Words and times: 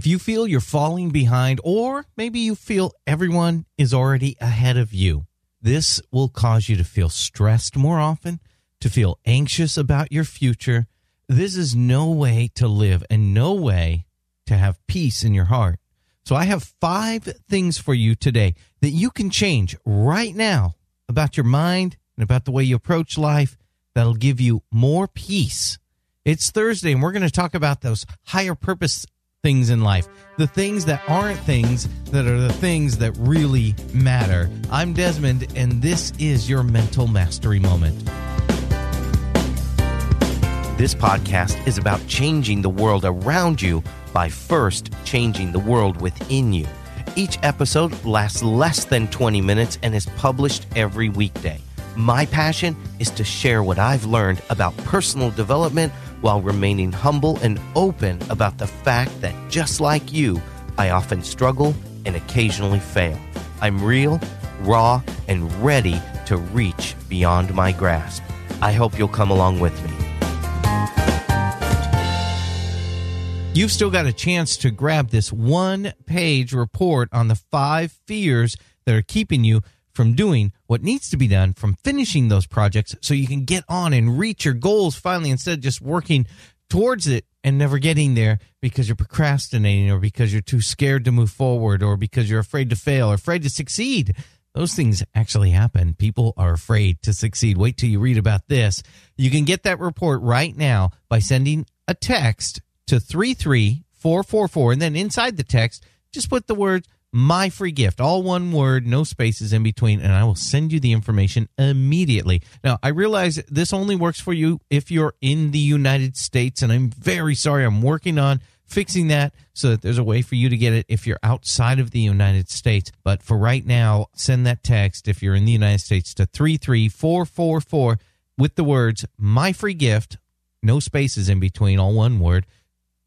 If 0.00 0.06
you 0.06 0.18
feel 0.18 0.46
you're 0.46 0.60
falling 0.60 1.10
behind, 1.10 1.60
or 1.62 2.06
maybe 2.16 2.40
you 2.40 2.54
feel 2.54 2.94
everyone 3.06 3.66
is 3.76 3.92
already 3.92 4.34
ahead 4.40 4.78
of 4.78 4.94
you, 4.94 5.26
this 5.60 6.00
will 6.10 6.30
cause 6.30 6.70
you 6.70 6.76
to 6.76 6.84
feel 6.84 7.10
stressed 7.10 7.76
more 7.76 7.98
often, 8.00 8.40
to 8.80 8.88
feel 8.88 9.18
anxious 9.26 9.76
about 9.76 10.10
your 10.10 10.24
future. 10.24 10.86
This 11.28 11.54
is 11.54 11.76
no 11.76 12.10
way 12.10 12.50
to 12.54 12.66
live 12.66 13.04
and 13.10 13.34
no 13.34 13.52
way 13.52 14.06
to 14.46 14.56
have 14.56 14.80
peace 14.86 15.22
in 15.22 15.34
your 15.34 15.44
heart. 15.44 15.78
So, 16.24 16.34
I 16.34 16.44
have 16.44 16.72
five 16.80 17.24
things 17.50 17.76
for 17.76 17.92
you 17.92 18.14
today 18.14 18.54
that 18.80 18.92
you 18.92 19.10
can 19.10 19.28
change 19.28 19.76
right 19.84 20.34
now 20.34 20.76
about 21.10 21.36
your 21.36 21.44
mind 21.44 21.98
and 22.16 22.24
about 22.24 22.46
the 22.46 22.52
way 22.52 22.64
you 22.64 22.76
approach 22.76 23.18
life 23.18 23.54
that'll 23.94 24.14
give 24.14 24.40
you 24.40 24.62
more 24.72 25.06
peace. 25.06 25.78
It's 26.24 26.50
Thursday, 26.50 26.92
and 26.92 27.02
we're 27.02 27.12
going 27.12 27.20
to 27.20 27.30
talk 27.30 27.54
about 27.54 27.82
those 27.82 28.06
higher 28.24 28.54
purpose 28.54 29.04
things 29.42 29.70
in 29.70 29.80
life, 29.80 30.06
the 30.36 30.46
things 30.46 30.84
that 30.84 31.00
aren't 31.08 31.38
things 31.40 31.88
that 32.10 32.26
are 32.26 32.38
the 32.38 32.52
things 32.52 32.98
that 32.98 33.16
really 33.16 33.74
matter. 33.94 34.50
I'm 34.70 34.92
Desmond, 34.92 35.46
and 35.56 35.80
this 35.80 36.12
is 36.18 36.46
your 36.46 36.62
mental 36.62 37.06
mastery 37.06 37.58
moment. 37.58 37.98
This 40.76 40.94
podcast 40.94 41.66
is 41.66 41.78
about 41.78 42.06
changing 42.06 42.60
the 42.60 42.68
world 42.68 43.06
around 43.06 43.62
you 43.62 43.82
by 44.12 44.28
first 44.28 44.92
changing 45.04 45.52
the 45.52 45.58
world 45.58 46.02
within 46.02 46.52
you. 46.52 46.66
Each 47.16 47.38
episode 47.42 48.04
lasts 48.04 48.42
less 48.42 48.84
than 48.84 49.08
20 49.08 49.40
minutes 49.40 49.78
and 49.82 49.94
is 49.94 50.04
published 50.18 50.66
every 50.76 51.08
weekday. 51.08 51.58
My 51.96 52.26
passion 52.26 52.76
is 52.98 53.10
to 53.12 53.24
share 53.24 53.62
what 53.62 53.78
I've 53.78 54.04
learned 54.04 54.42
about 54.50 54.76
personal 54.78 55.30
development 55.30 55.94
while 56.20 56.40
remaining 56.40 56.92
humble 56.92 57.38
and 57.38 57.60
open 57.74 58.18
about 58.30 58.58
the 58.58 58.66
fact 58.66 59.20
that 59.20 59.34
just 59.50 59.80
like 59.80 60.12
you, 60.12 60.40
I 60.78 60.90
often 60.90 61.22
struggle 61.22 61.74
and 62.06 62.16
occasionally 62.16 62.80
fail. 62.80 63.18
I'm 63.60 63.82
real, 63.82 64.20
raw, 64.62 65.02
and 65.28 65.52
ready 65.64 66.00
to 66.26 66.36
reach 66.36 66.94
beyond 67.08 67.54
my 67.54 67.72
grasp. 67.72 68.22
I 68.62 68.72
hope 68.72 68.98
you'll 68.98 69.08
come 69.08 69.30
along 69.30 69.60
with 69.60 69.74
me. 69.84 70.10
You've 73.52 73.72
still 73.72 73.90
got 73.90 74.06
a 74.06 74.12
chance 74.12 74.56
to 74.58 74.70
grab 74.70 75.10
this 75.10 75.32
one 75.32 75.92
page 76.06 76.52
report 76.52 77.08
on 77.12 77.28
the 77.28 77.34
five 77.34 77.92
fears 78.06 78.54
that 78.86 78.94
are 78.94 79.02
keeping 79.02 79.42
you 79.42 79.62
from 79.92 80.14
doing 80.14 80.52
what 80.66 80.82
needs 80.82 81.10
to 81.10 81.16
be 81.16 81.28
done, 81.28 81.52
from 81.52 81.74
finishing 81.74 82.28
those 82.28 82.46
projects 82.46 82.94
so 83.00 83.14
you 83.14 83.26
can 83.26 83.44
get 83.44 83.64
on 83.68 83.92
and 83.92 84.18
reach 84.18 84.44
your 84.44 84.54
goals 84.54 84.96
finally 84.96 85.30
instead 85.30 85.58
of 85.58 85.64
just 85.64 85.80
working 85.80 86.26
towards 86.68 87.06
it 87.06 87.24
and 87.42 87.58
never 87.58 87.78
getting 87.78 88.14
there 88.14 88.38
because 88.60 88.88
you're 88.88 88.96
procrastinating 88.96 89.90
or 89.90 89.98
because 89.98 90.32
you're 90.32 90.42
too 90.42 90.60
scared 90.60 91.04
to 91.04 91.12
move 91.12 91.30
forward 91.30 91.82
or 91.82 91.96
because 91.96 92.30
you're 92.30 92.40
afraid 92.40 92.70
to 92.70 92.76
fail 92.76 93.10
or 93.10 93.14
afraid 93.14 93.42
to 93.42 93.50
succeed. 93.50 94.14
Those 94.54 94.74
things 94.74 95.02
actually 95.14 95.50
happen. 95.50 95.94
People 95.94 96.34
are 96.36 96.52
afraid 96.52 97.02
to 97.02 97.12
succeed. 97.12 97.56
Wait 97.56 97.76
till 97.76 97.88
you 97.88 98.00
read 98.00 98.18
about 98.18 98.48
this. 98.48 98.82
You 99.16 99.30
can 99.30 99.44
get 99.44 99.62
that 99.62 99.78
report 99.78 100.22
right 100.22 100.56
now 100.56 100.90
by 101.08 101.20
sending 101.20 101.66
a 101.86 101.94
text 101.94 102.60
to 102.88 102.98
33444 102.98 104.72
and 104.72 104.82
then 104.82 104.96
inside 104.96 105.36
the 105.36 105.44
text 105.44 105.84
just 106.12 106.28
put 106.28 106.46
the 106.46 106.54
words 106.54 106.88
my 107.12 107.48
free 107.50 107.72
gift, 107.72 108.00
all 108.00 108.22
one 108.22 108.52
word, 108.52 108.86
no 108.86 109.04
spaces 109.04 109.52
in 109.52 109.62
between, 109.62 110.00
and 110.00 110.12
I 110.12 110.24
will 110.24 110.36
send 110.36 110.72
you 110.72 110.78
the 110.78 110.92
information 110.92 111.48
immediately. 111.58 112.42
Now, 112.62 112.78
I 112.82 112.88
realize 112.88 113.36
this 113.48 113.72
only 113.72 113.96
works 113.96 114.20
for 114.20 114.32
you 114.32 114.60
if 114.70 114.90
you're 114.90 115.14
in 115.20 115.50
the 115.50 115.58
United 115.58 116.16
States, 116.16 116.62
and 116.62 116.72
I'm 116.72 116.90
very 116.90 117.34
sorry. 117.34 117.64
I'm 117.64 117.82
working 117.82 118.18
on 118.18 118.40
fixing 118.64 119.08
that 119.08 119.34
so 119.52 119.70
that 119.70 119.82
there's 119.82 119.98
a 119.98 120.04
way 120.04 120.22
for 120.22 120.36
you 120.36 120.48
to 120.48 120.56
get 120.56 120.72
it 120.72 120.86
if 120.88 121.06
you're 121.06 121.18
outside 121.22 121.80
of 121.80 121.90
the 121.90 122.00
United 122.00 122.48
States. 122.48 122.92
But 123.02 123.22
for 123.22 123.36
right 123.36 123.66
now, 123.66 124.06
send 124.14 124.46
that 124.46 124.62
text 124.62 125.08
if 125.08 125.22
you're 125.22 125.34
in 125.34 125.44
the 125.44 125.52
United 125.52 125.80
States 125.80 126.14
to 126.14 126.26
33444 126.26 127.98
with 128.38 128.54
the 128.54 128.64
words 128.64 129.04
my 129.18 129.52
free 129.52 129.74
gift, 129.74 130.16
no 130.62 130.78
spaces 130.78 131.28
in 131.28 131.40
between, 131.40 131.80
all 131.80 131.92
one 131.92 132.20
word, 132.20 132.46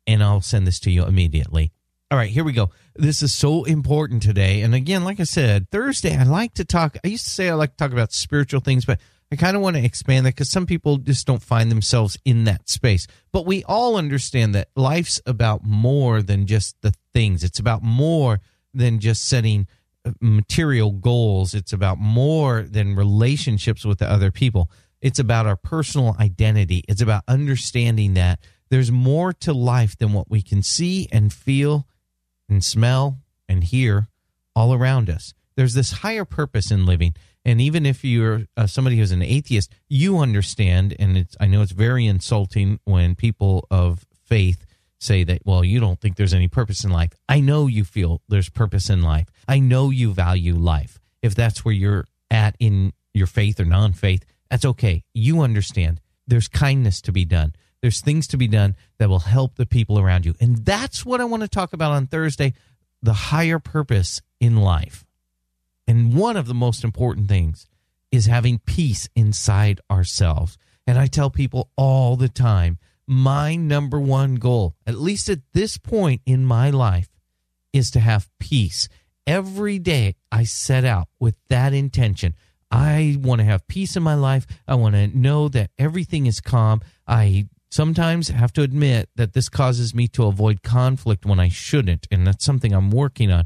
and 0.05 0.21
I'll 0.21 0.41
send 0.41 0.67
this 0.67 0.79
to 0.81 0.91
you 0.91 1.05
immediately. 1.05 1.71
All 2.13 2.19
right, 2.19 2.29
here 2.29 2.43
we 2.43 2.53
go. 2.53 2.69
This 2.95 3.23
is 3.23 3.33
so 3.33 3.63
important 3.63 4.21
today. 4.21 4.61
And 4.61 4.75
again, 4.75 5.03
like 5.03 5.19
I 5.19 5.23
said, 5.23 5.71
Thursday, 5.71 6.15
I 6.15 6.25
like 6.25 6.53
to 6.53 6.63
talk. 6.63 6.95
I 7.03 7.07
used 7.07 7.23
to 7.23 7.31
say 7.31 7.49
I 7.49 7.55
like 7.55 7.71
to 7.71 7.77
talk 7.77 7.91
about 7.91 8.13
spiritual 8.13 8.59
things, 8.59 8.85
but 8.85 8.99
I 9.31 9.35
kind 9.35 9.55
of 9.55 9.63
want 9.63 9.77
to 9.77 9.83
expand 9.83 10.27
that 10.27 10.35
because 10.35 10.51
some 10.51 10.67
people 10.67 10.97
just 10.97 11.25
don't 11.25 11.41
find 11.41 11.71
themselves 11.71 12.15
in 12.23 12.43
that 12.43 12.69
space. 12.69 13.07
But 13.31 13.47
we 13.47 13.63
all 13.63 13.95
understand 13.95 14.53
that 14.53 14.69
life's 14.75 15.19
about 15.25 15.65
more 15.65 16.21
than 16.21 16.45
just 16.45 16.79
the 16.83 16.93
things, 17.13 17.43
it's 17.43 17.57
about 17.57 17.81
more 17.81 18.41
than 18.75 18.99
just 18.99 19.25
setting 19.25 19.65
uh, 20.05 20.11
material 20.21 20.91
goals, 20.91 21.55
it's 21.55 21.73
about 21.73 21.97
more 21.97 22.61
than 22.61 22.95
relationships 22.95 23.85
with 23.85 23.97
the 23.97 24.07
other 24.07 24.29
people. 24.29 24.69
It's 25.01 25.17
about 25.17 25.47
our 25.47 25.57
personal 25.57 26.15
identity. 26.19 26.83
It's 26.87 27.01
about 27.01 27.23
understanding 27.27 28.13
that 28.13 28.39
there's 28.69 28.91
more 28.91 29.33
to 29.33 29.51
life 29.51 29.97
than 29.97 30.13
what 30.13 30.29
we 30.29 30.43
can 30.43 30.61
see 30.61 31.07
and 31.11 31.33
feel 31.33 31.87
and 32.49 32.63
smell 32.63 33.19
and 33.47 33.63
hear 33.63 34.07
all 34.55 34.73
around 34.73 35.09
us. 35.09 35.33
There's 35.55 35.73
this 35.73 35.91
higher 35.91 36.25
purpose 36.25 36.71
in 36.71 36.85
living. 36.85 37.15
And 37.45 37.59
even 37.59 37.85
if 37.85 38.03
you're 38.03 38.43
uh, 38.55 38.67
somebody 38.67 38.97
who's 38.97 39.11
an 39.11 39.21
atheist, 39.21 39.71
you 39.89 40.19
understand. 40.19 40.95
And 40.97 41.17
it's, 41.17 41.35
I 41.39 41.47
know 41.47 41.61
it's 41.61 41.71
very 41.71 42.05
insulting 42.05 42.79
when 42.85 43.15
people 43.15 43.67
of 43.69 44.05
faith 44.25 44.65
say 44.99 45.23
that, 45.25 45.41
well, 45.45 45.63
you 45.63 45.79
don't 45.79 45.99
think 45.99 46.15
there's 46.15 46.33
any 46.33 46.47
purpose 46.47 46.83
in 46.83 46.91
life. 46.91 47.11
I 47.27 47.41
know 47.41 47.67
you 47.67 47.83
feel 47.83 48.21
there's 48.29 48.49
purpose 48.49 48.89
in 48.89 49.01
life. 49.01 49.27
I 49.47 49.59
know 49.59 49.89
you 49.89 50.13
value 50.13 50.55
life. 50.55 50.99
If 51.21 51.35
that's 51.35 51.65
where 51.65 51.73
you're 51.73 52.05
at 52.31 52.55
in 52.59 52.93
your 53.13 53.27
faith 53.27 53.59
or 53.59 53.65
non 53.65 53.93
faith, 53.93 54.25
that's 54.49 54.65
okay. 54.65 55.03
You 55.13 55.41
understand. 55.41 55.99
There's 56.25 56.47
kindness 56.47 57.01
to 57.01 57.11
be 57.11 57.25
done. 57.25 57.53
There's 57.83 57.99
things 57.99 58.27
to 58.27 58.37
be 58.37 58.47
done 58.47 58.77
that 58.97 59.09
will 59.09 59.19
help 59.19 59.55
the 59.55 59.65
people 59.65 59.99
around 59.99 60.25
you. 60.25 60.35
And 60.39 60.65
that's 60.65 61.05
what 61.05 61.19
I 61.19 61.25
want 61.25 61.43
to 61.43 61.49
talk 61.49 61.73
about 61.73 61.91
on 61.91 62.07
Thursday 62.07 62.53
the 63.01 63.11
higher 63.11 63.59
purpose 63.59 64.21
in 64.39 64.55
life. 64.55 65.05
And 65.85 66.15
one 66.15 66.37
of 66.37 66.47
the 66.47 66.53
most 66.53 66.85
important 66.85 67.27
things 67.27 67.67
is 68.09 68.27
having 68.27 68.59
peace 68.59 69.09
inside 69.17 69.81
ourselves. 69.91 70.57
And 70.87 70.97
I 70.97 71.07
tell 71.07 71.29
people 71.29 71.71
all 71.75 72.15
the 72.15 72.29
time 72.29 72.77
my 73.05 73.57
number 73.57 73.99
one 73.99 74.35
goal, 74.35 74.75
at 74.87 74.95
least 74.95 75.27
at 75.27 75.41
this 75.51 75.77
point 75.77 76.21
in 76.25 76.45
my 76.45 76.69
life, 76.69 77.09
is 77.73 77.91
to 77.91 77.99
have 77.99 78.29
peace. 78.39 78.87
Every 79.27 79.77
day 79.77 80.15
I 80.31 80.45
set 80.45 80.85
out 80.85 81.09
with 81.19 81.35
that 81.49 81.73
intention. 81.73 82.33
I 82.71 83.17
want 83.19 83.39
to 83.39 83.45
have 83.45 83.67
peace 83.67 83.97
in 83.97 84.03
my 84.03 84.15
life. 84.15 84.47
I 84.65 84.75
want 84.75 84.95
to 84.95 85.07
know 85.07 85.49
that 85.49 85.71
everything 85.77 86.27
is 86.27 86.39
calm. 86.39 86.79
I 87.05 87.49
sometimes 87.73 88.27
have 88.27 88.53
to 88.53 88.61
admit 88.61 89.09
that 89.15 89.33
this 89.33 89.49
causes 89.49 89.95
me 89.95 90.07
to 90.07 90.25
avoid 90.25 90.61
conflict 90.61 91.25
when 91.25 91.39
I 91.39 91.49
shouldn't. 91.49 92.07
And 92.11 92.27
that's 92.27 92.45
something 92.45 92.71
I'm 92.71 92.91
working 92.91 93.31
on 93.31 93.45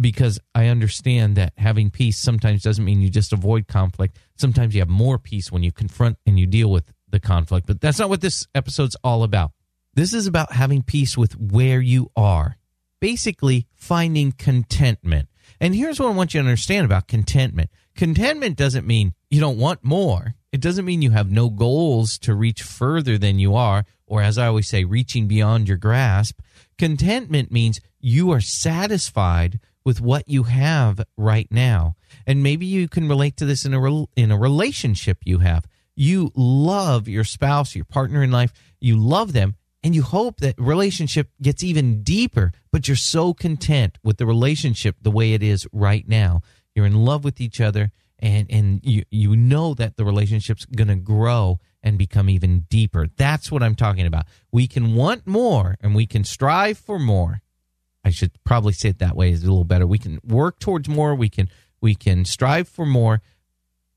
because 0.00 0.38
I 0.54 0.68
understand 0.68 1.34
that 1.36 1.54
having 1.56 1.90
peace 1.90 2.18
sometimes 2.18 2.62
doesn't 2.62 2.84
mean 2.84 3.02
you 3.02 3.10
just 3.10 3.32
avoid 3.32 3.66
conflict. 3.66 4.16
Sometimes 4.36 4.76
you 4.76 4.80
have 4.80 4.88
more 4.88 5.18
peace 5.18 5.50
when 5.50 5.64
you 5.64 5.72
confront 5.72 6.18
and 6.24 6.38
you 6.38 6.46
deal 6.46 6.70
with 6.70 6.84
the 7.10 7.18
conflict. 7.18 7.66
But 7.66 7.80
that's 7.80 7.98
not 7.98 8.08
what 8.08 8.20
this 8.20 8.46
episode's 8.54 8.96
all 9.02 9.24
about. 9.24 9.50
This 9.92 10.14
is 10.14 10.28
about 10.28 10.52
having 10.52 10.84
peace 10.84 11.18
with 11.18 11.32
where 11.36 11.80
you 11.80 12.12
are, 12.14 12.58
basically, 13.00 13.66
finding 13.74 14.30
contentment. 14.30 15.28
And 15.60 15.74
here's 15.74 15.98
what 15.98 16.10
I 16.10 16.14
want 16.14 16.32
you 16.32 16.40
to 16.40 16.46
understand 16.46 16.84
about 16.84 17.08
contentment 17.08 17.70
contentment 17.96 18.56
doesn't 18.56 18.86
mean 18.86 19.14
you 19.30 19.40
don't 19.40 19.58
want 19.58 19.82
more. 19.82 20.36
It 20.52 20.60
doesn't 20.60 20.84
mean 20.84 21.02
you 21.02 21.10
have 21.10 21.30
no 21.30 21.50
goals 21.50 22.18
to 22.20 22.34
reach 22.34 22.62
further 22.62 23.18
than 23.18 23.38
you 23.38 23.54
are, 23.54 23.84
or 24.06 24.22
as 24.22 24.38
I 24.38 24.46
always 24.46 24.68
say, 24.68 24.84
reaching 24.84 25.28
beyond 25.28 25.68
your 25.68 25.76
grasp. 25.76 26.40
Contentment 26.78 27.52
means 27.52 27.80
you 28.00 28.30
are 28.30 28.40
satisfied 28.40 29.60
with 29.84 30.00
what 30.00 30.28
you 30.28 30.44
have 30.44 31.02
right 31.16 31.48
now. 31.50 31.96
And 32.26 32.42
maybe 32.42 32.66
you 32.66 32.88
can 32.88 33.08
relate 33.08 33.36
to 33.38 33.44
this 33.44 33.64
in 33.64 33.74
a 33.74 34.04
in 34.16 34.30
a 34.30 34.38
relationship 34.38 35.18
you 35.24 35.38
have. 35.38 35.66
You 35.94 36.32
love 36.34 37.08
your 37.08 37.24
spouse, 37.24 37.74
your 37.74 37.84
partner 37.84 38.22
in 38.22 38.30
life, 38.30 38.52
you 38.80 38.96
love 38.96 39.32
them 39.32 39.56
and 39.82 39.94
you 39.94 40.02
hope 40.02 40.40
that 40.40 40.58
relationship 40.58 41.30
gets 41.40 41.62
even 41.62 42.02
deeper, 42.02 42.52
but 42.72 42.88
you're 42.88 42.96
so 42.96 43.32
content 43.32 43.98
with 44.02 44.18
the 44.18 44.26
relationship 44.26 44.96
the 45.00 45.10
way 45.10 45.32
it 45.32 45.42
is 45.42 45.66
right 45.72 46.06
now. 46.08 46.40
You're 46.74 46.86
in 46.86 47.04
love 47.04 47.24
with 47.24 47.40
each 47.40 47.60
other 47.60 47.92
and 48.18 48.50
and 48.50 48.80
you 48.82 49.04
you 49.10 49.36
know 49.36 49.74
that 49.74 49.96
the 49.96 50.04
relationship's 50.04 50.64
going 50.64 50.88
to 50.88 50.96
grow 50.96 51.60
and 51.82 51.98
become 51.98 52.28
even 52.28 52.66
deeper. 52.68 53.06
That's 53.16 53.52
what 53.52 53.62
I'm 53.62 53.74
talking 53.74 54.06
about. 54.06 54.26
We 54.50 54.66
can 54.66 54.94
want 54.94 55.26
more 55.26 55.76
and 55.80 55.94
we 55.94 56.06
can 56.06 56.24
strive 56.24 56.78
for 56.78 56.98
more. 56.98 57.40
I 58.04 58.10
should 58.10 58.32
probably 58.44 58.72
say 58.72 58.90
it 58.90 58.98
that 58.98 59.16
way 59.16 59.30
is 59.30 59.42
a 59.42 59.46
little 59.46 59.64
better. 59.64 59.86
We 59.86 59.98
can 59.98 60.18
work 60.24 60.58
towards 60.58 60.88
more, 60.88 61.14
we 61.14 61.28
can 61.28 61.48
we 61.80 61.94
can 61.94 62.24
strive 62.24 62.68
for 62.68 62.86
more, 62.86 63.22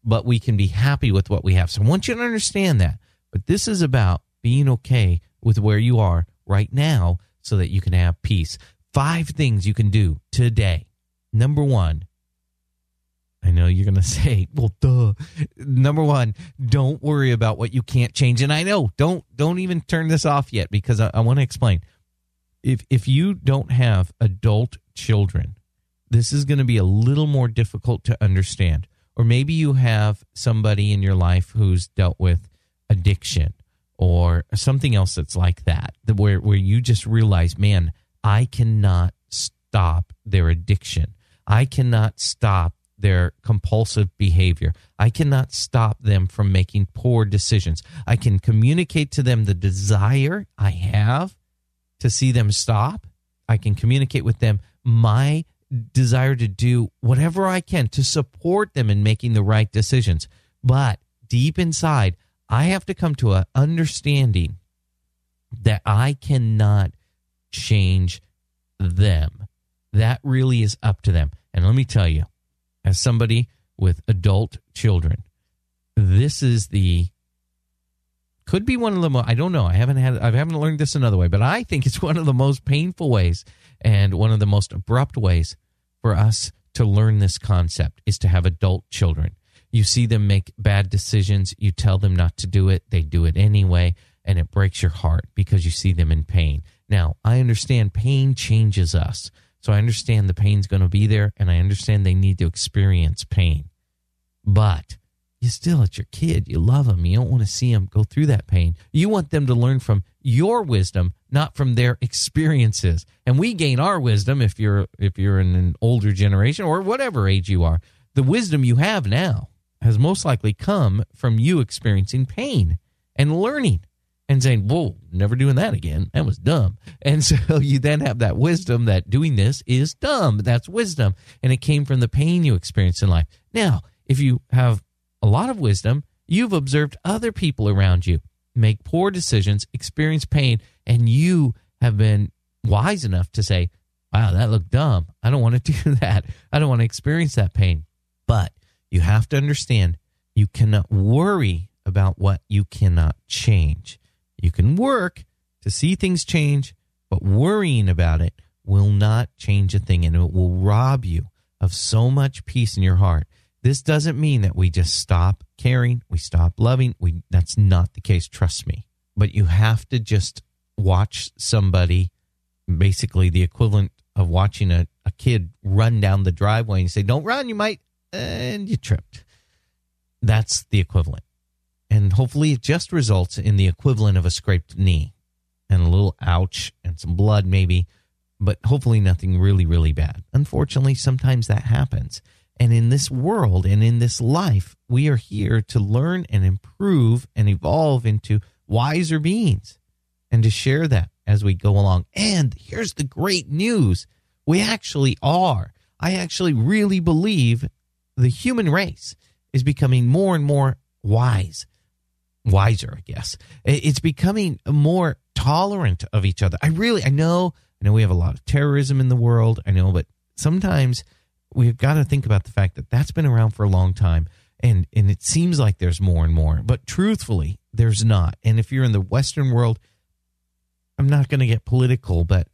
but 0.03 0.25
we 0.25 0.39
can 0.39 0.57
be 0.57 0.67
happy 0.67 1.11
with 1.11 1.29
what 1.29 1.43
we 1.43 1.55
have. 1.55 1.71
So 1.71 1.81
I 1.81 1.85
want 1.85 2.07
you 2.07 2.15
to 2.15 2.21
understand 2.21 2.79
that. 2.81 2.99
But 3.31 3.47
this 3.47 3.67
is 3.67 3.81
about 3.81 4.21
being 4.41 4.69
okay 4.69 5.21
with 5.41 5.57
where 5.57 5.77
you 5.77 5.99
are 5.99 6.25
right 6.45 6.71
now 6.71 7.17
so 7.41 7.57
that 7.57 7.71
you 7.71 7.81
can 7.81 7.93
have 7.93 8.21
peace. 8.21 8.57
Five 8.93 9.29
things 9.29 9.65
you 9.65 9.73
can 9.73 9.89
do 9.89 10.19
today. 10.31 10.85
Number 11.33 11.63
one, 11.63 12.03
I 12.03 12.10
know 13.61 13.67
you're 13.67 13.85
going 13.85 13.95
to 14.01 14.03
say, 14.03 14.47
well, 14.53 14.73
duh. 14.79 15.13
Number 15.57 16.03
one, 16.03 16.35
don't 16.63 17.01
worry 17.01 17.31
about 17.31 17.57
what 17.57 17.73
you 17.73 17.81
can't 17.81 18.13
change. 18.13 18.41
And 18.41 18.51
I 18.51 18.63
know, 18.63 18.91
don't, 18.97 19.23
don't 19.35 19.59
even 19.59 19.81
turn 19.81 20.07
this 20.07 20.25
off 20.25 20.51
yet 20.51 20.69
because 20.69 20.99
I, 20.99 21.11
I 21.13 21.21
want 21.21 21.39
to 21.39 21.43
explain. 21.43 21.81
If, 22.63 22.85
if 22.89 23.07
you 23.07 23.33
don't 23.33 23.71
have 23.71 24.11
adult 24.19 24.77
children, 24.93 25.55
this 26.09 26.31
is 26.33 26.45
going 26.45 26.59
to 26.59 26.63
be 26.63 26.77
a 26.77 26.83
little 26.83 27.27
more 27.27 27.47
difficult 27.47 28.03
to 28.05 28.17
understand. 28.21 28.87
Or 29.15 29.23
maybe 29.23 29.53
you 29.53 29.73
have 29.73 30.23
somebody 30.33 30.91
in 30.91 31.01
your 31.01 31.15
life 31.15 31.51
who's 31.51 31.87
dealt 31.87 32.17
with 32.19 32.49
addiction 32.89 33.53
or 33.97 34.45
something 34.53 34.95
else 34.95 35.15
that's 35.15 35.35
like 35.35 35.63
that, 35.65 35.95
where, 36.15 36.39
where 36.39 36.57
you 36.57 36.81
just 36.81 37.05
realize, 37.05 37.57
man, 37.57 37.91
I 38.23 38.45
cannot 38.45 39.13
stop 39.29 40.13
their 40.25 40.49
addiction. 40.49 41.13
I 41.47 41.65
cannot 41.65 42.19
stop 42.19 42.73
their 43.01 43.33
compulsive 43.41 44.15
behavior. 44.17 44.73
I 44.97 45.09
cannot 45.09 45.51
stop 45.51 45.97
them 46.01 46.27
from 46.27 46.51
making 46.51 46.87
poor 46.93 47.25
decisions. 47.25 47.83
I 48.07 48.15
can 48.15 48.39
communicate 48.39 49.11
to 49.11 49.23
them 49.23 49.45
the 49.45 49.53
desire 49.53 50.47
I 50.57 50.71
have 50.71 51.35
to 51.99 52.09
see 52.09 52.31
them 52.31 52.51
stop. 52.51 53.07
I 53.47 53.57
can 53.57 53.75
communicate 53.75 54.25
with 54.25 54.39
them 54.39 54.61
my 54.83 55.45
desire 55.93 56.35
to 56.35 56.47
do 56.47 56.91
whatever 56.99 57.47
I 57.47 57.61
can 57.61 57.87
to 57.89 58.03
support 58.03 58.73
them 58.73 58.89
in 58.89 59.03
making 59.03 59.33
the 59.33 59.43
right 59.43 59.71
decisions. 59.71 60.27
But 60.63 60.99
deep 61.27 61.57
inside, 61.57 62.17
I 62.49 62.65
have 62.65 62.85
to 62.87 62.93
come 62.93 63.15
to 63.15 63.33
an 63.33 63.45
understanding 63.55 64.57
that 65.63 65.81
I 65.85 66.17
cannot 66.19 66.91
change 67.51 68.21
them. 68.79 69.47
That 69.93 70.19
really 70.23 70.63
is 70.63 70.77
up 70.81 71.01
to 71.03 71.11
them. 71.11 71.31
And 71.53 71.65
let 71.65 71.75
me 71.75 71.85
tell 71.85 72.07
you, 72.07 72.25
as 72.91 72.99
somebody 72.99 73.47
with 73.77 74.01
adult 74.07 74.59
children, 74.73 75.23
this 75.95 76.43
is 76.43 76.67
the 76.67 77.07
could 78.45 78.65
be 78.65 78.75
one 78.75 78.93
of 78.93 79.01
the 79.01 79.09
most 79.09 79.27
I 79.29 79.33
don't 79.33 79.53
know. 79.53 79.65
I 79.65 79.73
haven't 79.73 79.97
had 79.97 80.17
I 80.17 80.29
haven't 80.31 80.59
learned 80.59 80.77
this 80.77 80.93
another 80.93 81.17
way, 81.17 81.29
but 81.29 81.41
I 81.41 81.63
think 81.63 81.85
it's 81.85 82.01
one 82.09 82.17
of 82.17 82.25
the 82.25 82.33
most 82.33 82.65
painful 82.65 83.09
ways 83.09 83.45
and 83.79 84.13
one 84.13 84.31
of 84.31 84.39
the 84.39 84.45
most 84.45 84.73
abrupt 84.73 85.17
ways 85.17 85.55
for 86.01 86.15
us 86.15 86.51
to 86.73 86.83
learn 86.85 87.19
this 87.19 87.37
concept 87.37 88.01
is 88.05 88.19
to 88.19 88.27
have 88.27 88.45
adult 88.45 88.89
children. 88.89 89.35
You 89.71 89.85
see 89.85 90.05
them 90.05 90.27
make 90.27 90.51
bad 90.57 90.89
decisions, 90.89 91.53
you 91.57 91.71
tell 91.71 91.97
them 91.97 92.13
not 92.13 92.35
to 92.37 92.47
do 92.47 92.67
it, 92.67 92.83
they 92.89 93.03
do 93.03 93.23
it 93.23 93.37
anyway, 93.37 93.95
and 94.25 94.37
it 94.37 94.51
breaks 94.51 94.81
your 94.81 94.91
heart 94.91 95.27
because 95.33 95.63
you 95.63 95.71
see 95.71 95.93
them 95.93 96.11
in 96.11 96.23
pain. 96.25 96.63
Now, 96.89 97.15
I 97.23 97.39
understand 97.39 97.93
pain 97.93 98.35
changes 98.35 98.93
us. 98.93 99.31
So 99.61 99.71
I 99.71 99.77
understand 99.77 100.27
the 100.27 100.33
pain's 100.33 100.67
going 100.67 100.81
to 100.81 100.89
be 100.89 101.07
there 101.07 101.33
and 101.37 101.49
I 101.49 101.59
understand 101.59 102.05
they 102.05 102.15
need 102.15 102.39
to 102.39 102.47
experience 102.47 103.23
pain. 103.23 103.69
But 104.43 104.97
you 105.39 105.49
still, 105.49 105.81
it's 105.81 105.97
your 105.97 106.07
kid. 106.11 106.47
You 106.47 106.59
love 106.59 106.85
them. 106.85 107.05
You 107.05 107.17
don't 107.17 107.31
want 107.31 107.41
to 107.43 107.49
see 107.49 107.73
them 107.73 107.87
go 107.89 108.03
through 108.03 108.27
that 108.27 108.47
pain. 108.47 108.75
You 108.91 109.09
want 109.09 109.31
them 109.31 109.47
to 109.47 109.55
learn 109.55 109.79
from 109.79 110.03
your 110.21 110.61
wisdom, 110.61 111.13
not 111.31 111.55
from 111.55 111.73
their 111.73 111.97
experiences. 112.01 113.05
And 113.25 113.39
we 113.39 113.55
gain 113.55 113.79
our 113.79 113.99
wisdom 113.99 114.41
if 114.41 114.59
you're 114.59 114.87
if 114.99 115.17
you're 115.17 115.39
in 115.39 115.55
an 115.55 115.75
older 115.81 116.11
generation 116.11 116.65
or 116.65 116.81
whatever 116.81 117.27
age 117.27 117.49
you 117.49 117.63
are. 117.63 117.79
The 118.13 118.23
wisdom 118.23 118.63
you 118.63 118.75
have 118.75 119.07
now 119.07 119.49
has 119.81 119.97
most 119.97 120.25
likely 120.25 120.53
come 120.53 121.03
from 121.15 121.39
you 121.39 121.59
experiencing 121.59 122.27
pain 122.27 122.77
and 123.15 123.41
learning 123.41 123.81
and 124.31 124.41
saying, 124.41 124.67
Whoa, 124.67 124.95
never 125.11 125.35
doing 125.35 125.55
that 125.55 125.73
again. 125.73 126.09
That 126.13 126.25
was 126.25 126.37
dumb. 126.37 126.77
And 127.01 127.21
so 127.23 127.59
you 127.59 127.79
then 127.79 127.99
have 127.99 128.19
that 128.19 128.37
wisdom 128.37 128.85
that 128.85 129.09
doing 129.09 129.35
this 129.35 129.61
is 129.65 129.93
dumb. 129.93 130.37
That's 130.37 130.69
wisdom. 130.69 131.15
And 131.43 131.51
it 131.51 131.57
came 131.57 131.83
from 131.83 131.99
the 131.99 132.07
pain 132.07 132.45
you 132.45 132.55
experienced 132.55 133.03
in 133.03 133.09
life. 133.09 133.27
Now, 133.53 133.81
if 134.05 134.19
you 134.19 134.41
have 134.51 134.81
a 135.21 135.27
lot 135.27 135.49
of 135.49 135.59
wisdom, 135.59 136.05
you've 136.27 136.53
observed 136.53 136.95
other 137.03 137.33
people 137.33 137.67
around 137.67 138.07
you 138.07 138.21
make 138.55 138.85
poor 138.85 139.11
decisions, 139.11 139.65
experience 139.73 140.23
pain, 140.23 140.59
and 140.87 141.09
you 141.09 141.53
have 141.81 141.97
been 141.97 142.31
wise 142.65 143.03
enough 143.03 143.29
to 143.33 143.43
say, 143.43 143.69
Wow, 144.13 144.31
that 144.31 144.49
looked 144.49 144.69
dumb. 144.69 145.07
I 145.21 145.29
don't 145.29 145.41
want 145.41 145.61
to 145.61 145.71
do 145.83 145.95
that. 145.95 146.25
I 146.53 146.59
don't 146.59 146.69
want 146.69 146.79
to 146.79 146.85
experience 146.85 147.35
that 147.35 147.53
pain. 147.53 147.83
But 148.27 148.53
you 148.89 149.01
have 149.01 149.27
to 149.29 149.37
understand 149.37 149.97
you 150.35 150.47
cannot 150.47 150.89
worry 150.89 151.69
about 151.85 152.17
what 152.17 152.41
you 152.47 152.63
cannot 152.63 153.17
change. 153.27 153.99
You 154.41 154.51
can 154.51 154.75
work 154.75 155.23
to 155.61 155.69
see 155.69 155.95
things 155.95 156.25
change, 156.25 156.73
but 157.09 157.23
worrying 157.23 157.87
about 157.87 158.21
it 158.21 158.33
will 158.65 158.89
not 158.89 159.29
change 159.37 159.75
a 159.75 159.79
thing 159.79 160.03
and 160.05 160.15
it 160.15 160.33
will 160.33 160.55
rob 160.55 161.05
you 161.05 161.27
of 161.59 161.73
so 161.73 162.09
much 162.09 162.45
peace 162.45 162.75
in 162.75 162.83
your 162.83 162.95
heart. 162.95 163.27
This 163.61 163.83
doesn't 163.83 164.19
mean 164.19 164.41
that 164.41 164.55
we 164.55 164.71
just 164.71 164.95
stop 164.95 165.43
caring, 165.57 166.01
we 166.09 166.17
stop 166.17 166.53
loving. 166.57 166.95
We 166.99 167.21
that's 167.29 167.57
not 167.57 167.93
the 167.93 168.01
case, 168.01 168.27
trust 168.27 168.65
me. 168.65 168.87
But 169.15 169.35
you 169.35 169.45
have 169.45 169.87
to 169.89 169.99
just 169.99 170.41
watch 170.77 171.31
somebody 171.37 172.09
basically 172.77 173.29
the 173.29 173.43
equivalent 173.43 173.91
of 174.15 174.29
watching 174.29 174.71
a, 174.71 174.87
a 175.05 175.11
kid 175.11 175.51
run 175.63 176.01
down 176.01 176.23
the 176.23 176.31
driveway 176.31 176.81
and 176.81 176.89
say, 176.89 177.03
Don't 177.03 177.23
run, 177.23 177.47
you 177.47 177.55
might 177.55 177.81
and 178.11 178.67
you 178.67 178.77
tripped. 178.77 179.23
That's 180.23 180.65
the 180.71 180.79
equivalent 180.79 181.23
and 181.91 182.13
hopefully 182.13 182.53
it 182.53 182.61
just 182.61 182.93
results 182.93 183.37
in 183.37 183.57
the 183.57 183.67
equivalent 183.67 184.17
of 184.17 184.25
a 184.25 184.31
scraped 184.31 184.77
knee 184.77 185.13
and 185.69 185.83
a 185.83 185.89
little 185.89 186.15
ouch 186.21 186.71
and 186.85 186.99
some 186.99 187.15
blood 187.15 187.45
maybe 187.45 187.85
but 188.39 188.57
hopefully 188.65 188.99
nothing 188.99 189.37
really 189.37 189.65
really 189.67 189.91
bad. 189.91 190.23
Unfortunately 190.33 190.95
sometimes 190.95 191.45
that 191.45 191.63
happens. 191.63 192.21
And 192.59 192.73
in 192.73 192.89
this 192.89 193.11
world 193.11 193.65
and 193.65 193.83
in 193.83 193.99
this 193.99 194.21
life 194.21 194.75
we 194.87 195.09
are 195.09 195.17
here 195.17 195.61
to 195.61 195.79
learn 195.79 196.25
and 196.29 196.45
improve 196.45 197.27
and 197.35 197.49
evolve 197.49 198.05
into 198.05 198.39
wiser 198.67 199.19
beings 199.19 199.77
and 200.31 200.41
to 200.43 200.49
share 200.49 200.87
that 200.87 201.09
as 201.27 201.43
we 201.43 201.53
go 201.53 201.71
along. 201.71 202.05
And 202.15 202.55
here's 202.57 202.93
the 202.93 203.03
great 203.03 203.49
news. 203.49 204.07
We 204.47 204.61
actually 204.61 205.17
are. 205.21 205.73
I 205.99 206.13
actually 206.13 206.53
really 206.53 206.99
believe 206.99 207.67
the 208.15 208.29
human 208.29 208.69
race 208.69 209.15
is 209.53 209.61
becoming 209.61 210.07
more 210.07 210.35
and 210.35 210.45
more 210.45 210.77
wise 211.03 211.65
wiser, 212.45 212.95
I 212.97 213.01
guess. 213.01 213.37
It's 213.63 213.99
becoming 213.99 214.59
more 214.67 215.17
tolerant 215.35 216.03
of 216.13 216.25
each 216.25 216.41
other. 216.41 216.57
I 216.61 216.67
really, 216.67 217.03
I 217.03 217.09
know, 217.09 217.53
I 217.81 217.85
know 217.85 217.93
we 217.93 218.01
have 218.01 218.11
a 218.11 218.15
lot 218.15 218.33
of 218.33 218.45
terrorism 218.45 218.99
in 218.99 219.09
the 219.09 219.15
world. 219.15 219.59
I 219.65 219.71
know, 219.71 219.91
but 219.91 220.07
sometimes 220.35 221.03
we've 221.53 221.77
got 221.77 221.95
to 221.95 222.03
think 222.03 222.25
about 222.25 222.43
the 222.43 222.51
fact 222.51 222.75
that 222.75 222.89
that's 222.89 223.11
been 223.11 223.25
around 223.25 223.51
for 223.51 223.63
a 223.63 223.69
long 223.69 223.93
time. 223.93 224.27
And, 224.59 224.85
and 224.93 225.09
it 225.09 225.23
seems 225.23 225.59
like 225.59 225.79
there's 225.79 225.99
more 225.99 226.23
and 226.23 226.33
more, 226.33 226.61
but 226.63 226.85
truthfully, 226.85 227.59
there's 227.73 228.05
not. 228.05 228.35
And 228.43 228.59
if 228.59 228.71
you're 228.71 228.83
in 228.83 228.91
the 228.91 229.01
Western 229.01 229.51
world, 229.51 229.79
I'm 230.99 231.07
not 231.09 231.29
going 231.29 231.39
to 231.39 231.47
get 231.47 231.65
political, 231.65 232.25
but 232.25 232.47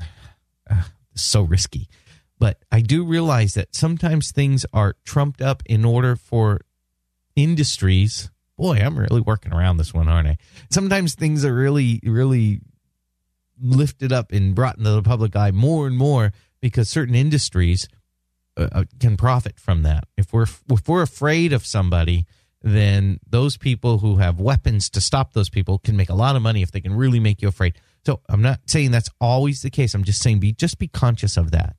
uh, 0.70 0.82
so 1.14 1.42
risky. 1.42 1.88
But 2.38 2.62
I 2.72 2.80
do 2.80 3.04
realize 3.04 3.54
that 3.54 3.74
sometimes 3.74 4.32
things 4.32 4.64
are 4.72 4.96
trumped 5.04 5.42
up 5.42 5.62
in 5.66 5.84
order 5.84 6.16
for 6.16 6.62
industries 7.36 8.30
boy, 8.56 8.78
I'm 8.78 8.98
really 8.98 9.20
working 9.20 9.52
around 9.52 9.76
this 9.76 9.92
one, 9.92 10.08
aren't 10.08 10.28
I? 10.28 10.36
Sometimes 10.70 11.14
things 11.14 11.44
are 11.44 11.54
really, 11.54 12.00
really 12.04 12.60
lifted 13.60 14.12
up 14.12 14.32
and 14.32 14.54
brought 14.54 14.78
into 14.78 14.90
the 14.90 15.02
public 15.02 15.36
eye 15.36 15.50
more 15.50 15.86
and 15.86 15.96
more 15.96 16.32
because 16.60 16.88
certain 16.88 17.14
industries 17.14 17.88
uh, 18.56 18.68
uh, 18.72 18.84
can 19.00 19.16
profit 19.16 19.58
from 19.58 19.82
that. 19.82 20.04
If 20.16 20.32
we're 20.32 20.46
if 20.70 20.88
we're 20.88 21.02
afraid 21.02 21.52
of 21.52 21.66
somebody, 21.66 22.26
then 22.62 23.18
those 23.28 23.56
people 23.56 23.98
who 23.98 24.16
have 24.16 24.40
weapons 24.40 24.88
to 24.90 25.00
stop 25.00 25.32
those 25.32 25.50
people 25.50 25.78
can 25.78 25.96
make 25.96 26.08
a 26.08 26.14
lot 26.14 26.36
of 26.36 26.42
money 26.42 26.62
if 26.62 26.72
they 26.72 26.80
can 26.80 26.94
really 26.94 27.20
make 27.20 27.42
you 27.42 27.48
afraid. 27.48 27.74
So 28.06 28.20
I'm 28.28 28.42
not 28.42 28.60
saying 28.66 28.90
that's 28.90 29.10
always 29.20 29.62
the 29.62 29.70
case. 29.70 29.94
I'm 29.94 30.04
just 30.04 30.22
saying 30.22 30.40
be 30.40 30.52
just 30.52 30.78
be 30.78 30.88
conscious 30.88 31.36
of 31.36 31.50
that. 31.50 31.76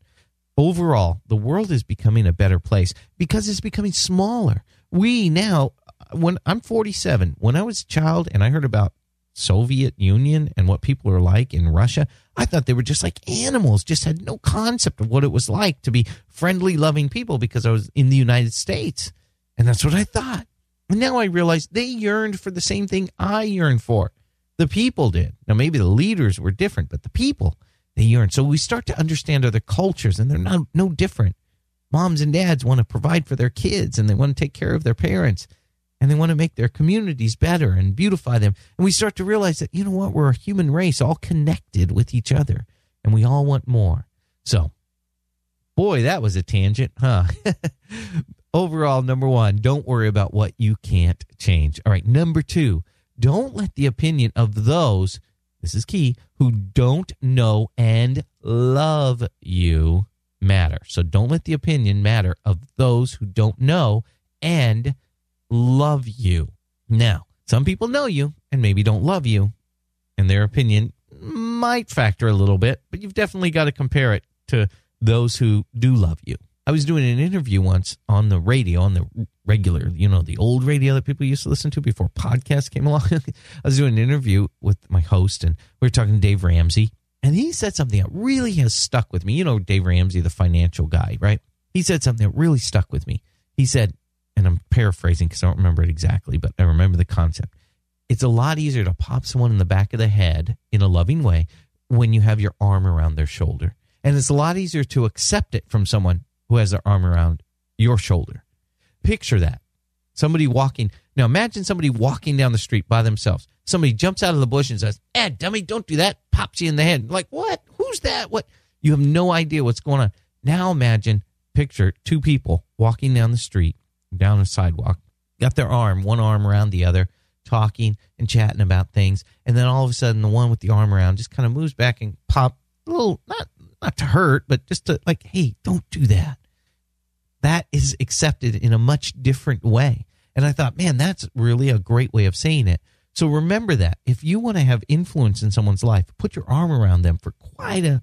Overall, 0.58 1.22
the 1.28 1.36
world 1.36 1.72
is 1.72 1.84
becoming 1.84 2.28
a 2.28 2.34
better 2.34 2.60
place 2.60 2.94
because 3.18 3.50
it's 3.50 3.60
becoming 3.60 3.92
smaller. 3.92 4.64
We 4.92 5.30
now 5.30 5.72
when 6.12 6.38
I'm 6.46 6.62
47, 6.62 7.36
when 7.38 7.56
I 7.56 7.62
was 7.62 7.82
a 7.82 7.86
child 7.86 8.28
and 8.32 8.44
I 8.44 8.50
heard 8.50 8.66
about 8.66 8.94
Soviet 9.34 9.94
Union 9.98 10.50
and 10.56 10.68
what 10.68 10.82
people 10.82 11.12
are 11.12 11.20
like 11.20 11.54
in 11.54 11.68
Russia, 11.68 12.08
I 12.38 12.46
thought 12.46 12.66
they 12.66 12.74
were 12.74 12.82
just 12.82 13.04
like 13.04 13.28
animals, 13.30 13.84
just 13.84 14.06
had 14.06 14.26
no 14.26 14.38
concept 14.38 15.02
of 15.02 15.10
what 15.10 15.24
it 15.24 15.32
was 15.32 15.50
like 15.50 15.82
to 15.82 15.92
be 15.92 16.08
friendly, 16.28 16.78
loving 16.78 17.10
people 17.10 17.38
because 17.38 17.66
I 17.66 17.72
was 17.72 17.90
in 17.96 18.10
the 18.10 18.16
United 18.16 18.54
States. 18.54 19.12
And 19.58 19.68
that's 19.68 19.84
what 19.84 19.94
I 19.94 20.04
thought. 20.04 20.48
And 20.90 21.00
now 21.00 21.18
I 21.18 21.26
realize 21.26 21.68
they 21.68 21.86
yearned 21.86 22.40
for 22.40 22.52
the 22.52 22.62
same 22.62 22.88
thing 22.88 23.10
I 23.18 23.44
yearned 23.44 23.82
for. 23.82 24.12
The 24.58 24.68
people 24.68 25.10
did. 25.10 25.36
Now, 25.48 25.54
maybe 25.54 25.78
the 25.78 25.86
leaders 25.86 26.40
were 26.40 26.52
different, 26.52 26.90
but 26.90 27.04
the 27.04 27.10
people, 27.10 27.58
they 27.96 28.04
yearned. 28.04 28.34
So 28.34 28.44
we 28.44 28.58
start 28.58 28.86
to 28.86 29.00
understand 29.00 29.44
other 29.44 29.60
cultures, 29.60 30.20
and 30.20 30.32
they're 30.32 30.38
not, 30.38 30.68
no 30.74 30.90
different. 30.90 31.36
Moms 31.92 32.22
and 32.22 32.32
dads 32.32 32.64
want 32.64 32.78
to 32.78 32.86
provide 32.86 33.28
for 33.28 33.36
their 33.36 33.50
kids, 33.50 33.98
and 33.98 34.10
they 34.10 34.14
want 34.14 34.36
to 34.36 34.42
take 34.42 34.54
care 34.54 34.74
of 34.74 34.84
their 34.84 34.94
parents 34.94 35.48
and 36.06 36.12
they 36.12 36.16
want 36.16 36.30
to 36.30 36.36
make 36.36 36.54
their 36.54 36.68
communities 36.68 37.36
better 37.36 37.72
and 37.72 37.96
beautify 37.96 38.38
them. 38.38 38.54
And 38.78 38.86
we 38.86 38.92
start 38.92 39.16
to 39.16 39.24
realize 39.24 39.58
that, 39.58 39.74
you 39.74 39.84
know 39.84 39.90
what, 39.90 40.14
we're 40.14 40.30
a 40.30 40.36
human 40.36 40.70
race 40.70 41.02
all 41.02 41.16
connected 41.16 41.92
with 41.92 42.14
each 42.14 42.32
other 42.32 42.68
and 43.04 43.12
we 43.12 43.24
all 43.24 43.44
want 43.44 43.68
more. 43.68 44.06
So, 44.44 44.70
boy, 45.76 46.04
that 46.04 46.22
was 46.22 46.36
a 46.36 46.44
tangent, 46.44 46.92
huh? 47.00 47.24
Overall, 48.54 49.02
number 49.02 49.28
one, 49.28 49.56
don't 49.56 49.88
worry 49.88 50.08
about 50.08 50.32
what 50.32 50.54
you 50.60 50.76
can't 50.84 51.26
change. 51.40 51.82
All 51.84 51.92
right, 51.92 52.06
number 52.06 52.44
two, 52.44 52.84
don't 53.20 53.56
let 53.56 53.74
the 53.74 53.88
opinion 53.88 54.32
of 54.36 54.66
those, 54.66 55.20
this 55.64 55.74
is 55.74 55.86
key, 55.86 56.16
who 56.38 56.52
don't 56.52 57.14
know 57.20 57.72
and 57.80 58.26
love 58.44 59.28
you 59.42 60.06
matter. 60.40 60.78
So 60.86 61.02
don't 61.02 61.32
let 61.32 61.46
the 61.46 61.54
opinion 61.54 62.04
matter 62.04 62.36
of 62.46 62.60
those 62.78 63.14
who 63.14 63.26
don't 63.26 63.60
know 63.60 64.04
and 64.40 64.94
love 65.50 66.08
you. 66.08 66.52
Now, 66.90 67.26
some 67.48 67.66
people 67.66 67.88
know 67.88 68.06
you 68.06 68.34
and 68.52 68.62
maybe 68.62 68.84
don't 68.84 69.04
love 69.04 69.26
you, 69.26 69.54
and 70.18 70.30
their 70.30 70.44
opinion 70.44 70.94
might 71.20 71.90
factor 71.90 72.28
a 72.28 72.34
little 72.34 72.58
bit, 72.58 72.82
but 72.92 73.02
you've 73.02 73.14
definitely 73.14 73.52
got 73.52 73.66
to 73.66 73.72
compare 73.72 74.14
it 74.14 74.24
to 74.48 74.68
those 75.02 75.38
who 75.38 75.66
do 75.78 75.96
love 75.96 76.20
you. 76.24 76.36
I 76.68 76.72
was 76.72 76.84
doing 76.84 77.04
an 77.06 77.20
interview 77.20 77.62
once 77.62 77.96
on 78.10 78.30
the 78.30 78.40
radio, 78.40 78.82
on 78.82 78.96
the 78.96 79.06
regular, 79.46 79.90
you 79.90 80.10
know, 80.10 80.24
the 80.24 80.38
old 80.38 80.64
radio 80.64 80.96
that 80.96 81.06
people 81.06 81.26
used 81.26 81.44
to 81.44 81.50
listen 81.50 81.70
to 81.72 81.82
before 81.82 82.10
podcasts 82.10 82.72
came 82.72 82.88
along. 82.88 83.04
I 83.12 83.22
was 83.64 83.78
doing 83.78 83.94
an 83.94 84.04
interview 84.04 84.48
with 84.62 84.90
my 84.90 85.02
host, 85.02 85.44
and 85.44 85.56
we 85.80 85.86
were 85.86 85.92
talking 85.92 86.16
to 86.16 86.20
Dave 86.20 86.44
Ramsey, 86.44 86.90
and 87.22 87.36
he 87.36 87.52
said 87.52 87.76
something 87.76 88.02
that 88.02 88.10
really 88.12 88.54
has 88.54 88.74
stuck 88.74 89.14
with 89.14 89.26
me. 89.26 89.34
You 89.34 89.44
know, 89.44 89.60
Dave 89.60 89.86
Ramsey, 89.86 90.22
the 90.22 90.32
financial 90.32 90.88
guy, 90.88 91.18
right? 91.22 91.40
He 91.72 91.84
said 91.84 92.02
something 92.02 92.28
that 92.28 92.38
really 92.38 92.60
stuck 92.60 92.92
with 92.92 93.06
me. 93.06 93.22
He 93.56 93.68
said, 93.68 93.94
and 94.36 94.46
I'm 94.46 94.62
paraphrasing 94.70 95.28
because 95.28 95.44
I 95.44 95.48
don't 95.48 95.58
remember 95.58 95.84
it 95.84 95.90
exactly, 95.90 96.38
but 96.38 96.54
I 96.60 96.64
remember 96.64 96.98
the 96.98 97.06
concept. 97.06 97.56
It's 98.08 98.24
a 98.24 98.28
lot 98.28 98.60
easier 98.60 98.84
to 98.84 98.94
pop 98.94 99.26
someone 99.26 99.52
in 99.52 99.58
the 99.58 99.66
back 99.66 99.94
of 99.94 100.00
the 100.00 100.08
head 100.08 100.58
in 100.72 100.82
a 100.82 100.88
loving 100.88 101.24
way 101.24 101.48
when 101.88 102.14
you 102.14 102.22
have 102.22 102.40
your 102.40 102.54
arm 102.60 102.86
around 102.86 103.16
their 103.16 103.26
shoulder. 103.26 103.76
And 104.04 104.16
it's 104.16 104.30
a 104.30 104.34
lot 104.34 104.58
easier 104.58 104.84
to 104.84 105.06
accept 105.06 105.56
it 105.56 105.66
from 105.68 105.86
someone 105.86 106.26
who 106.50 106.58
has 106.58 106.72
their 106.72 106.82
arm 106.86 107.06
around 107.06 107.42
your 107.78 107.98
shoulder. 107.98 108.44
Picture 109.04 109.40
that. 109.40 109.62
Somebody 110.14 110.48
walking. 110.48 110.92
Now 111.16 111.26
imagine 111.26 111.64
somebody 111.64 111.90
walking 111.90 112.38
down 112.38 112.52
the 112.52 112.58
street 112.58 112.88
by 112.88 113.02
themselves. 113.02 113.48
Somebody 113.66 113.94
jumps 113.94 114.22
out 114.22 114.34
of 114.34 114.40
the 114.40 114.48
bush 114.48 114.70
and 114.70 114.80
says, 114.80 115.00
Eh, 115.16 115.30
dummy, 115.30 115.62
don't 115.62 115.88
do 115.88 115.98
that. 115.98 116.20
Pops 116.32 116.62
you 116.62 116.70
in 116.70 116.76
the 116.76 116.84
head. 116.84 117.12
Like, 117.12 117.28
what? 117.32 117.64
Who's 117.78 118.02
that? 118.02 118.32
What? 118.32 118.48
You 118.82 118.92
have 118.92 119.00
no 119.00 119.32
idea 119.32 119.64
what's 119.64 119.80
going 119.80 120.02
on. 120.02 120.12
Now 120.44 120.70
imagine, 120.70 121.24
picture 121.56 121.94
two 122.04 122.22
people 122.22 122.66
walking 122.78 123.14
down 123.14 123.32
the 123.32 123.38
street, 123.38 123.76
down 124.18 124.40
a 124.40 124.46
sidewalk, 124.46 125.00
got 125.40 125.56
their 125.56 125.70
arm, 125.70 126.04
one 126.04 126.20
arm 126.20 126.46
around 126.46 126.70
the 126.70 126.86
other, 126.86 127.08
talking 127.46 127.98
and 128.18 128.28
chatting 128.28 128.62
about 128.62 128.92
things. 128.92 129.24
And 129.46 129.56
then 129.56 129.66
all 129.66 129.86
of 129.86 129.92
a 129.92 129.94
sudden, 129.94 130.22
the 130.22 130.28
one 130.28 130.50
with 130.50 130.60
the 130.60 130.70
arm 130.70 130.94
around 130.94 131.18
just 131.18 131.32
kind 131.32 131.46
of 131.46 131.54
moves 131.54 131.74
back 131.74 132.02
and 132.02 132.18
pop 132.28 132.58
a 132.88 132.92
little, 132.92 133.22
not 133.28 133.48
not 133.82 133.98
to 133.98 134.06
hurt, 134.06 134.46
but 134.48 134.66
just 134.66 134.86
to 134.86 135.00
like, 135.06 135.24
hey, 135.24 135.56
don't 135.64 135.88
do 135.92 136.08
that. 136.08 136.40
That 137.42 137.68
is 137.72 137.96
accepted 138.00 138.56
in 138.56 138.74
a 138.74 138.80
much 138.80 139.14
different 139.22 139.64
way. 139.64 140.06
And 140.36 140.44
I 140.44 140.52
thought, 140.52 140.78
man, 140.78 140.98
that's 140.98 141.30
really 141.36 141.70
a 141.70 141.78
great 141.78 142.12
way 142.12 142.26
of 142.26 142.36
saying 142.36 142.68
it. 142.68 142.82
So 143.14 143.28
remember 143.28 143.76
that 143.76 144.00
if 144.06 144.24
you 144.24 144.40
want 144.40 144.58
to 144.58 144.64
have 144.64 144.84
influence 144.88 145.42
in 145.42 145.52
someone's 145.52 145.84
life, 145.84 146.06
put 146.18 146.36
your 146.36 146.50
arm 146.50 146.72
around 146.72 147.04
them 147.04 147.18
for 147.18 147.32
quite 147.32 147.86
a 147.86 148.02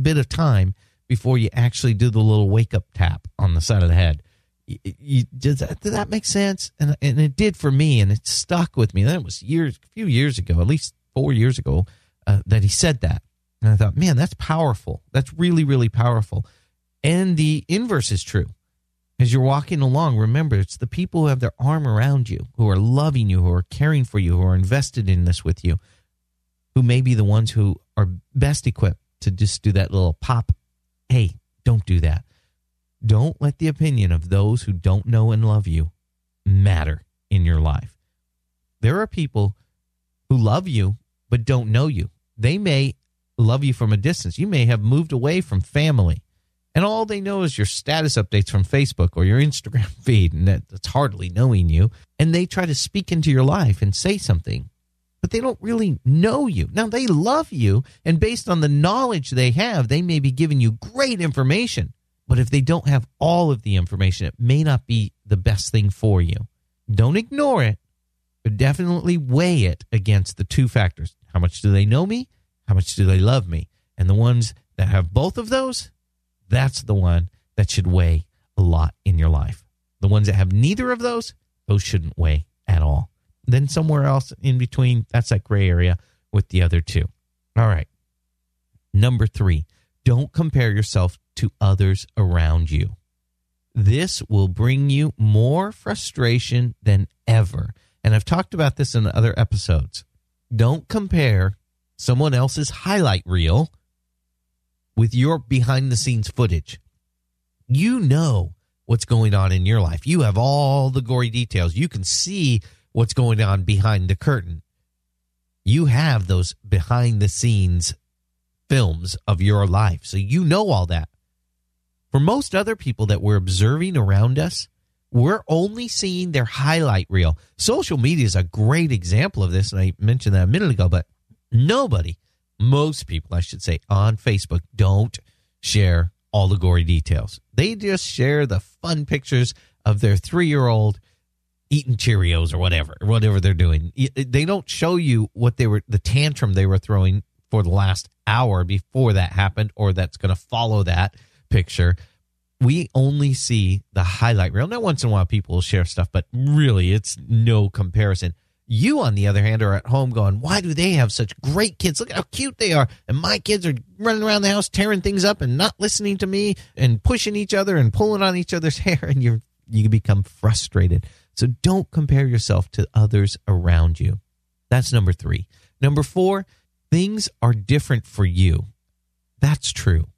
bit 0.00 0.18
of 0.18 0.28
time 0.28 0.74
before 1.08 1.38
you 1.38 1.48
actually 1.52 1.94
do 1.94 2.10
the 2.10 2.20
little 2.20 2.50
wake 2.50 2.74
up 2.74 2.84
tap 2.92 3.26
on 3.38 3.54
the 3.54 3.60
side 3.60 3.82
of 3.82 3.88
the 3.88 3.94
head. 3.94 4.22
You, 4.66 4.78
you, 4.84 5.24
does, 5.36 5.60
that, 5.60 5.80
does 5.80 5.92
that 5.92 6.10
make 6.10 6.24
sense? 6.24 6.72
And, 6.78 6.96
and 7.00 7.20
it 7.20 7.36
did 7.36 7.56
for 7.56 7.70
me, 7.70 8.00
and 8.00 8.10
it 8.10 8.26
stuck 8.26 8.76
with 8.76 8.94
me. 8.94 9.04
That 9.04 9.22
was 9.22 9.42
years, 9.42 9.78
a 9.82 9.88
few 9.94 10.06
years 10.06 10.38
ago, 10.38 10.60
at 10.60 10.66
least 10.66 10.94
four 11.14 11.32
years 11.32 11.58
ago, 11.58 11.86
uh, 12.26 12.40
that 12.46 12.62
he 12.62 12.68
said 12.68 13.00
that. 13.00 13.22
And 13.62 13.70
I 13.70 13.76
thought, 13.76 13.96
man, 13.96 14.16
that's 14.16 14.34
powerful. 14.34 15.02
That's 15.12 15.32
really, 15.32 15.64
really 15.64 15.88
powerful. 15.88 16.44
And 17.02 17.36
the 17.36 17.64
inverse 17.68 18.10
is 18.10 18.22
true. 18.22 18.46
As 19.18 19.32
you're 19.32 19.42
walking 19.42 19.80
along, 19.80 20.18
remember 20.18 20.56
it's 20.56 20.76
the 20.76 20.86
people 20.86 21.22
who 21.22 21.26
have 21.28 21.40
their 21.40 21.54
arm 21.58 21.86
around 21.88 22.28
you, 22.28 22.48
who 22.56 22.68
are 22.68 22.76
loving 22.76 23.30
you, 23.30 23.42
who 23.42 23.52
are 23.52 23.64
caring 23.70 24.04
for 24.04 24.18
you, 24.18 24.36
who 24.36 24.42
are 24.42 24.54
invested 24.54 25.08
in 25.08 25.24
this 25.24 25.42
with 25.42 25.64
you, 25.64 25.78
who 26.74 26.82
may 26.82 27.00
be 27.00 27.14
the 27.14 27.24
ones 27.24 27.52
who 27.52 27.76
are 27.96 28.10
best 28.34 28.66
equipped 28.66 29.00
to 29.20 29.30
just 29.30 29.62
do 29.62 29.72
that 29.72 29.90
little 29.90 30.12
pop. 30.12 30.52
Hey, 31.08 31.36
don't 31.64 31.86
do 31.86 31.98
that. 32.00 32.25
Don't 33.06 33.40
let 33.40 33.58
the 33.58 33.68
opinion 33.68 34.10
of 34.10 34.30
those 34.30 34.62
who 34.62 34.72
don't 34.72 35.06
know 35.06 35.30
and 35.30 35.46
love 35.46 35.68
you 35.68 35.92
matter 36.44 37.04
in 37.30 37.44
your 37.44 37.60
life. 37.60 37.96
There 38.80 39.00
are 39.00 39.06
people 39.06 39.54
who 40.28 40.36
love 40.36 40.66
you 40.66 40.96
but 41.30 41.44
don't 41.44 41.70
know 41.70 41.86
you. 41.86 42.10
They 42.36 42.58
may 42.58 42.94
love 43.38 43.62
you 43.62 43.72
from 43.72 43.92
a 43.92 43.96
distance. 43.96 44.38
You 44.38 44.48
may 44.48 44.66
have 44.66 44.80
moved 44.80 45.12
away 45.12 45.40
from 45.40 45.60
family, 45.60 46.22
and 46.74 46.84
all 46.84 47.06
they 47.06 47.20
know 47.20 47.42
is 47.42 47.56
your 47.56 47.66
status 47.66 48.16
updates 48.16 48.50
from 48.50 48.64
Facebook 48.64 49.10
or 49.14 49.24
your 49.24 49.40
Instagram 49.40 49.86
feed, 50.02 50.32
and 50.32 50.48
that's 50.48 50.88
hardly 50.88 51.28
knowing 51.28 51.68
you. 51.68 51.90
And 52.18 52.34
they 52.34 52.46
try 52.46 52.66
to 52.66 52.74
speak 52.74 53.12
into 53.12 53.30
your 53.30 53.44
life 53.44 53.82
and 53.82 53.94
say 53.94 54.18
something, 54.18 54.70
but 55.20 55.30
they 55.30 55.40
don't 55.40 55.58
really 55.60 56.00
know 56.04 56.46
you. 56.46 56.68
Now, 56.72 56.88
they 56.88 57.06
love 57.06 57.52
you, 57.52 57.84
and 58.04 58.20
based 58.20 58.48
on 58.48 58.60
the 58.60 58.68
knowledge 58.68 59.30
they 59.30 59.52
have, 59.52 59.88
they 59.88 60.02
may 60.02 60.18
be 60.18 60.32
giving 60.32 60.60
you 60.60 60.72
great 60.72 61.20
information. 61.20 61.92
But 62.28 62.38
if 62.38 62.50
they 62.50 62.60
don't 62.60 62.88
have 62.88 63.06
all 63.18 63.50
of 63.50 63.62
the 63.62 63.76
information, 63.76 64.26
it 64.26 64.34
may 64.38 64.64
not 64.64 64.86
be 64.86 65.12
the 65.24 65.36
best 65.36 65.70
thing 65.70 65.90
for 65.90 66.20
you. 66.20 66.48
Don't 66.90 67.16
ignore 67.16 67.62
it, 67.62 67.78
but 68.42 68.56
definitely 68.56 69.16
weigh 69.16 69.64
it 69.64 69.84
against 69.92 70.36
the 70.36 70.44
two 70.44 70.68
factors. 70.68 71.16
How 71.32 71.40
much 71.40 71.60
do 71.60 71.70
they 71.70 71.86
know 71.86 72.06
me? 72.06 72.28
How 72.66 72.74
much 72.74 72.94
do 72.94 73.04
they 73.04 73.18
love 73.18 73.48
me? 73.48 73.68
And 73.96 74.08
the 74.08 74.14
ones 74.14 74.54
that 74.76 74.88
have 74.88 75.12
both 75.12 75.38
of 75.38 75.48
those, 75.48 75.90
that's 76.48 76.82
the 76.82 76.94
one 76.94 77.30
that 77.56 77.70
should 77.70 77.86
weigh 77.86 78.26
a 78.56 78.62
lot 78.62 78.94
in 79.04 79.18
your 79.18 79.28
life. 79.28 79.64
The 80.00 80.08
ones 80.08 80.26
that 80.26 80.34
have 80.34 80.52
neither 80.52 80.90
of 80.90 80.98
those, 80.98 81.34
those 81.66 81.82
shouldn't 81.82 82.18
weigh 82.18 82.46
at 82.66 82.82
all. 82.82 83.10
Then 83.46 83.68
somewhere 83.68 84.04
else 84.04 84.32
in 84.42 84.58
between, 84.58 85.06
that's 85.12 85.30
that 85.30 85.44
gray 85.44 85.68
area 85.68 85.96
with 86.32 86.48
the 86.48 86.62
other 86.62 86.80
two. 86.80 87.04
All 87.56 87.66
right. 87.66 87.88
Number 88.92 89.26
three, 89.26 89.66
don't 90.04 90.32
compare 90.32 90.70
yourself 90.70 91.18
to 91.36 91.52
others 91.60 92.06
around 92.16 92.70
you. 92.70 92.96
This 93.74 94.22
will 94.28 94.48
bring 94.48 94.90
you 94.90 95.12
more 95.18 95.70
frustration 95.72 96.74
than 96.82 97.08
ever. 97.26 97.74
And 98.02 98.14
I've 98.14 98.24
talked 98.24 98.54
about 98.54 98.76
this 98.76 98.94
in 98.94 99.06
other 99.06 99.34
episodes. 99.36 100.04
Don't 100.54 100.88
compare 100.88 101.56
someone 101.96 102.34
else's 102.34 102.70
highlight 102.70 103.22
reel 103.26 103.70
with 104.96 105.14
your 105.14 105.38
behind 105.38 105.92
the 105.92 105.96
scenes 105.96 106.28
footage. 106.28 106.80
You 107.68 108.00
know 108.00 108.54
what's 108.86 109.04
going 109.04 109.34
on 109.34 109.52
in 109.52 109.66
your 109.66 109.80
life. 109.80 110.06
You 110.06 110.22
have 110.22 110.38
all 110.38 110.90
the 110.90 111.02
gory 111.02 111.30
details. 111.30 111.74
You 111.74 111.88
can 111.88 112.04
see 112.04 112.62
what's 112.92 113.12
going 113.12 113.42
on 113.42 113.64
behind 113.64 114.08
the 114.08 114.16
curtain. 114.16 114.62
You 115.64 115.86
have 115.86 116.28
those 116.28 116.54
behind 116.66 117.20
the 117.20 117.28
scenes 117.28 117.92
films 118.68 119.16
of 119.26 119.42
your 119.42 119.66
life. 119.66 120.00
So 120.04 120.16
you 120.16 120.44
know 120.44 120.70
all 120.70 120.86
that. 120.86 121.08
For 122.10 122.20
most 122.20 122.54
other 122.54 122.76
people 122.76 123.06
that 123.06 123.20
we're 123.20 123.36
observing 123.36 123.96
around 123.96 124.38
us, 124.38 124.68
we're 125.12 125.42
only 125.48 125.88
seeing 125.88 126.32
their 126.32 126.44
highlight 126.44 127.06
reel. 127.08 127.38
Social 127.56 127.98
media 127.98 128.24
is 128.24 128.36
a 128.36 128.42
great 128.42 128.92
example 128.92 129.42
of 129.42 129.52
this. 129.52 129.72
And 129.72 129.80
I 129.80 129.92
mentioned 129.98 130.34
that 130.34 130.44
a 130.44 130.46
minute 130.46 130.70
ago, 130.70 130.88
but 130.88 131.06
nobody, 131.50 132.16
most 132.58 133.06
people, 133.06 133.34
I 133.34 133.40
should 133.40 133.62
say, 133.62 133.80
on 133.88 134.16
Facebook 134.16 134.60
don't 134.74 135.18
share 135.60 136.12
all 136.32 136.48
the 136.48 136.58
gory 136.58 136.84
details. 136.84 137.40
They 137.54 137.74
just 137.74 138.04
share 138.04 138.46
the 138.46 138.60
fun 138.60 139.06
pictures 139.06 139.54
of 139.84 140.00
their 140.00 140.16
three 140.16 140.48
year 140.48 140.66
old 140.66 140.98
eating 141.70 141.96
Cheerios 141.96 142.52
or 142.52 142.58
whatever, 142.58 142.94
whatever 143.00 143.40
they're 143.40 143.54
doing. 143.54 143.92
They 144.14 144.44
don't 144.44 144.68
show 144.68 144.96
you 144.96 145.30
what 145.32 145.56
they 145.56 145.66
were, 145.66 145.82
the 145.88 145.98
tantrum 145.98 146.54
they 146.54 146.66
were 146.66 146.78
throwing 146.78 147.22
for 147.50 147.62
the 147.62 147.70
last 147.70 148.08
hour 148.26 148.64
before 148.64 149.12
that 149.14 149.32
happened 149.32 149.72
or 149.76 149.92
that's 149.92 150.16
going 150.16 150.34
to 150.34 150.40
follow 150.40 150.82
that 150.82 151.14
picture. 151.56 151.96
We 152.60 152.90
only 152.94 153.32
see 153.32 153.80
the 153.94 154.02
highlight 154.02 154.52
reel. 154.52 154.66
Now, 154.66 154.80
once 154.80 155.02
in 155.02 155.08
a 155.08 155.12
while, 155.12 155.24
people 155.24 155.54
will 155.54 155.62
share 155.62 155.86
stuff, 155.86 156.08
but 156.12 156.26
really, 156.34 156.92
it's 156.92 157.16
no 157.26 157.70
comparison. 157.70 158.34
You, 158.66 159.00
on 159.00 159.14
the 159.14 159.26
other 159.26 159.42
hand, 159.42 159.62
are 159.62 159.72
at 159.72 159.86
home 159.86 160.10
going, 160.10 160.40
why 160.40 160.60
do 160.60 160.74
they 160.74 160.92
have 160.92 161.12
such 161.12 161.38
great 161.40 161.78
kids? 161.78 161.98
Look 161.98 162.10
at 162.10 162.16
how 162.16 162.24
cute 162.30 162.58
they 162.58 162.74
are. 162.74 162.88
And 163.08 163.16
my 163.16 163.38
kids 163.38 163.64
are 163.64 163.74
running 163.98 164.22
around 164.22 164.42
the 164.42 164.50
house 164.50 164.68
tearing 164.68 165.00
things 165.00 165.24
up 165.24 165.40
and 165.40 165.56
not 165.56 165.74
listening 165.78 166.18
to 166.18 166.26
me 166.26 166.56
and 166.76 167.02
pushing 167.02 167.36
each 167.36 167.54
other 167.54 167.78
and 167.78 167.90
pulling 167.90 168.22
on 168.22 168.36
each 168.36 168.52
other's 168.52 168.78
hair. 168.86 168.98
And 169.02 169.22
you 169.22 169.40
you 169.68 169.88
become 169.88 170.22
frustrated. 170.22 171.06
So 171.34 171.46
don't 171.62 171.90
compare 171.90 172.26
yourself 172.26 172.70
to 172.72 172.86
others 172.92 173.38
around 173.48 173.98
you. 173.98 174.20
That's 174.68 174.92
number 174.92 175.12
three. 175.12 175.46
Number 175.80 176.02
four, 176.02 176.44
things 176.90 177.28
are 177.40 177.52
different 177.52 178.06
for 178.06 178.24
you. 178.24 178.66
That's 179.40 179.72
true. 179.72 180.08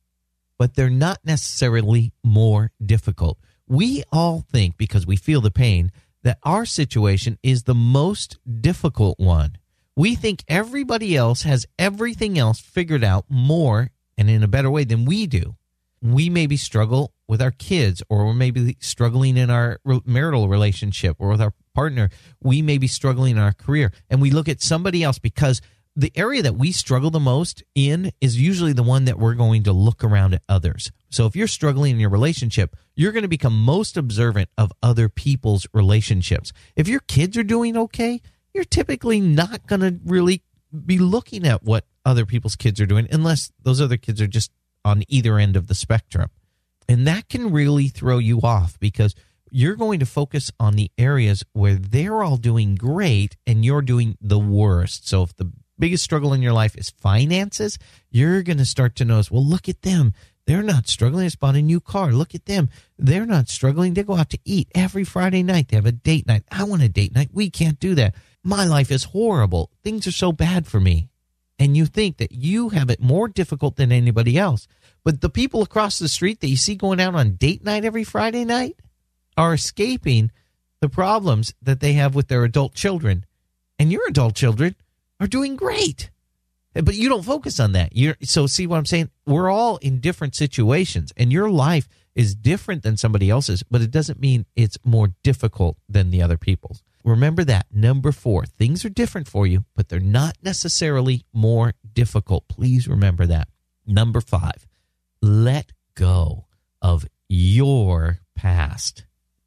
But 0.58 0.74
they're 0.74 0.90
not 0.90 1.18
necessarily 1.24 2.12
more 2.24 2.72
difficult. 2.84 3.38
We 3.66 4.02
all 4.10 4.44
think 4.50 4.76
because 4.76 5.06
we 5.06 5.16
feel 5.16 5.40
the 5.40 5.50
pain 5.50 5.92
that 6.24 6.38
our 6.42 6.64
situation 6.64 7.38
is 7.42 7.62
the 7.62 7.74
most 7.74 8.38
difficult 8.60 9.18
one. 9.20 9.56
We 9.94 10.14
think 10.14 10.44
everybody 10.48 11.16
else 11.16 11.42
has 11.42 11.66
everything 11.78 12.38
else 12.38 12.60
figured 12.60 13.04
out 13.04 13.26
more 13.28 13.90
and 14.16 14.28
in 14.28 14.42
a 14.42 14.48
better 14.48 14.70
way 14.70 14.84
than 14.84 15.04
we 15.04 15.26
do. 15.26 15.56
We 16.00 16.30
maybe 16.30 16.56
struggle 16.56 17.12
with 17.26 17.42
our 17.42 17.50
kids, 17.50 18.02
or 18.08 18.26
we're 18.26 18.34
maybe 18.34 18.76
struggling 18.80 19.36
in 19.36 19.50
our 19.50 19.80
marital 20.04 20.48
relationship 20.48 21.16
or 21.18 21.28
with 21.28 21.40
our 21.40 21.52
partner. 21.74 22.10
We 22.40 22.62
may 22.62 22.78
be 22.78 22.86
struggling 22.86 23.32
in 23.32 23.42
our 23.42 23.52
career, 23.52 23.92
and 24.08 24.22
we 24.22 24.30
look 24.30 24.48
at 24.48 24.62
somebody 24.62 25.02
else 25.02 25.18
because 25.18 25.60
the 25.98 26.12
area 26.14 26.40
that 26.42 26.54
we 26.54 26.70
struggle 26.70 27.10
the 27.10 27.18
most 27.18 27.64
in 27.74 28.12
is 28.20 28.40
usually 28.40 28.72
the 28.72 28.84
one 28.84 29.06
that 29.06 29.18
we're 29.18 29.34
going 29.34 29.64
to 29.64 29.72
look 29.72 30.04
around 30.04 30.32
at 30.32 30.42
others. 30.48 30.92
So 31.10 31.26
if 31.26 31.34
you're 31.34 31.48
struggling 31.48 31.90
in 31.90 31.98
your 31.98 32.08
relationship, 32.08 32.76
you're 32.94 33.10
going 33.10 33.24
to 33.24 33.28
become 33.28 33.58
most 33.58 33.96
observant 33.96 34.48
of 34.56 34.70
other 34.80 35.08
people's 35.08 35.66
relationships. 35.74 36.52
If 36.76 36.86
your 36.86 37.00
kids 37.00 37.36
are 37.36 37.42
doing 37.42 37.76
okay, 37.76 38.22
you're 38.54 38.62
typically 38.62 39.20
not 39.20 39.66
going 39.66 39.80
to 39.80 39.98
really 40.04 40.44
be 40.86 40.98
looking 40.98 41.44
at 41.44 41.64
what 41.64 41.84
other 42.04 42.24
people's 42.24 42.54
kids 42.54 42.80
are 42.80 42.86
doing 42.86 43.08
unless 43.10 43.50
those 43.60 43.80
other 43.80 43.96
kids 43.96 44.20
are 44.20 44.28
just 44.28 44.52
on 44.84 45.02
either 45.08 45.36
end 45.36 45.56
of 45.56 45.66
the 45.66 45.74
spectrum. 45.74 46.30
And 46.88 47.08
that 47.08 47.28
can 47.28 47.50
really 47.50 47.88
throw 47.88 48.18
you 48.18 48.40
off 48.42 48.78
because 48.78 49.16
you're 49.50 49.74
going 49.74 49.98
to 49.98 50.06
focus 50.06 50.52
on 50.60 50.76
the 50.76 50.92
areas 50.96 51.42
where 51.54 51.74
they're 51.74 52.22
all 52.22 52.36
doing 52.36 52.76
great 52.76 53.36
and 53.48 53.64
you're 53.64 53.82
doing 53.82 54.16
the 54.20 54.38
worst. 54.38 55.08
So 55.08 55.24
if 55.24 55.34
the 55.34 55.50
biggest 55.78 56.04
struggle 56.04 56.32
in 56.32 56.42
your 56.42 56.52
life 56.52 56.76
is 56.76 56.90
finances, 56.90 57.78
you're 58.10 58.42
going 58.42 58.58
to 58.58 58.64
start 58.64 58.96
to 58.96 59.04
notice, 59.04 59.30
well, 59.30 59.44
look 59.44 59.68
at 59.68 59.82
them. 59.82 60.12
They're 60.46 60.62
not 60.62 60.88
struggling. 60.88 61.28
to 61.28 61.38
bought 61.38 61.56
a 61.56 61.62
new 61.62 61.78
car. 61.78 62.10
Look 62.10 62.34
at 62.34 62.46
them. 62.46 62.70
They're 62.98 63.26
not 63.26 63.50
struggling. 63.50 63.92
They 63.92 64.02
go 64.02 64.16
out 64.16 64.30
to 64.30 64.38
eat 64.46 64.70
every 64.74 65.04
Friday 65.04 65.42
night. 65.42 65.68
They 65.68 65.76
have 65.76 65.84
a 65.84 65.92
date 65.92 66.26
night. 66.26 66.44
I 66.50 66.64
want 66.64 66.82
a 66.82 66.88
date 66.88 67.14
night. 67.14 67.28
We 67.32 67.50
can't 67.50 67.78
do 67.78 67.94
that. 67.96 68.14
My 68.42 68.64
life 68.64 68.90
is 68.90 69.04
horrible. 69.04 69.70
Things 69.84 70.06
are 70.06 70.12
so 70.12 70.32
bad 70.32 70.66
for 70.66 70.80
me. 70.80 71.10
And 71.58 71.76
you 71.76 71.84
think 71.84 72.16
that 72.16 72.32
you 72.32 72.70
have 72.70 72.88
it 72.88 73.00
more 73.00 73.28
difficult 73.28 73.76
than 73.76 73.92
anybody 73.92 74.38
else. 74.38 74.66
But 75.04 75.20
the 75.20 75.28
people 75.28 75.60
across 75.60 75.98
the 75.98 76.08
street 76.08 76.40
that 76.40 76.48
you 76.48 76.56
see 76.56 76.76
going 76.76 77.00
out 77.00 77.14
on 77.14 77.34
date 77.34 77.62
night 77.62 77.84
every 77.84 78.04
Friday 78.04 78.46
night 78.46 78.76
are 79.36 79.52
escaping 79.52 80.30
the 80.80 80.88
problems 80.88 81.52
that 81.60 81.80
they 81.80 81.92
have 81.94 82.14
with 82.14 82.28
their 82.28 82.44
adult 82.44 82.74
children. 82.74 83.26
And 83.78 83.92
your 83.92 84.08
adult 84.08 84.34
children 84.34 84.76
are 85.20 85.26
doing 85.26 85.56
great. 85.56 86.10
But 86.74 86.94
you 86.94 87.08
don't 87.08 87.24
focus 87.24 87.58
on 87.58 87.72
that. 87.72 87.96
You're 87.96 88.16
so 88.22 88.46
see 88.46 88.66
what 88.66 88.76
I'm 88.76 88.86
saying? 88.86 89.10
We're 89.26 89.50
all 89.50 89.78
in 89.78 90.00
different 90.00 90.34
situations 90.34 91.12
and 91.16 91.32
your 91.32 91.50
life 91.50 91.88
is 92.14 92.34
different 92.34 92.82
than 92.82 92.96
somebody 92.96 93.30
else's, 93.30 93.62
but 93.62 93.80
it 93.80 93.90
doesn't 93.90 94.20
mean 94.20 94.44
it's 94.54 94.78
more 94.84 95.14
difficult 95.22 95.76
than 95.88 96.10
the 96.10 96.22
other 96.22 96.36
people's. 96.36 96.82
Remember 97.04 97.44
that. 97.44 97.66
Number 97.72 98.12
4, 98.12 98.44
things 98.44 98.84
are 98.84 98.90
different 98.90 99.28
for 99.28 99.46
you, 99.46 99.64
but 99.74 99.88
they're 99.88 100.00
not 100.00 100.36
necessarily 100.42 101.24
more 101.32 101.74
difficult. 101.94 102.48
Please 102.48 102.86
remember 102.88 103.24
that. 103.26 103.48
Number 103.86 104.20
5, 104.20 104.66
let 105.22 105.72
go 105.94 106.46
of 106.82 107.06
your 107.28 108.18
past. 108.34 109.04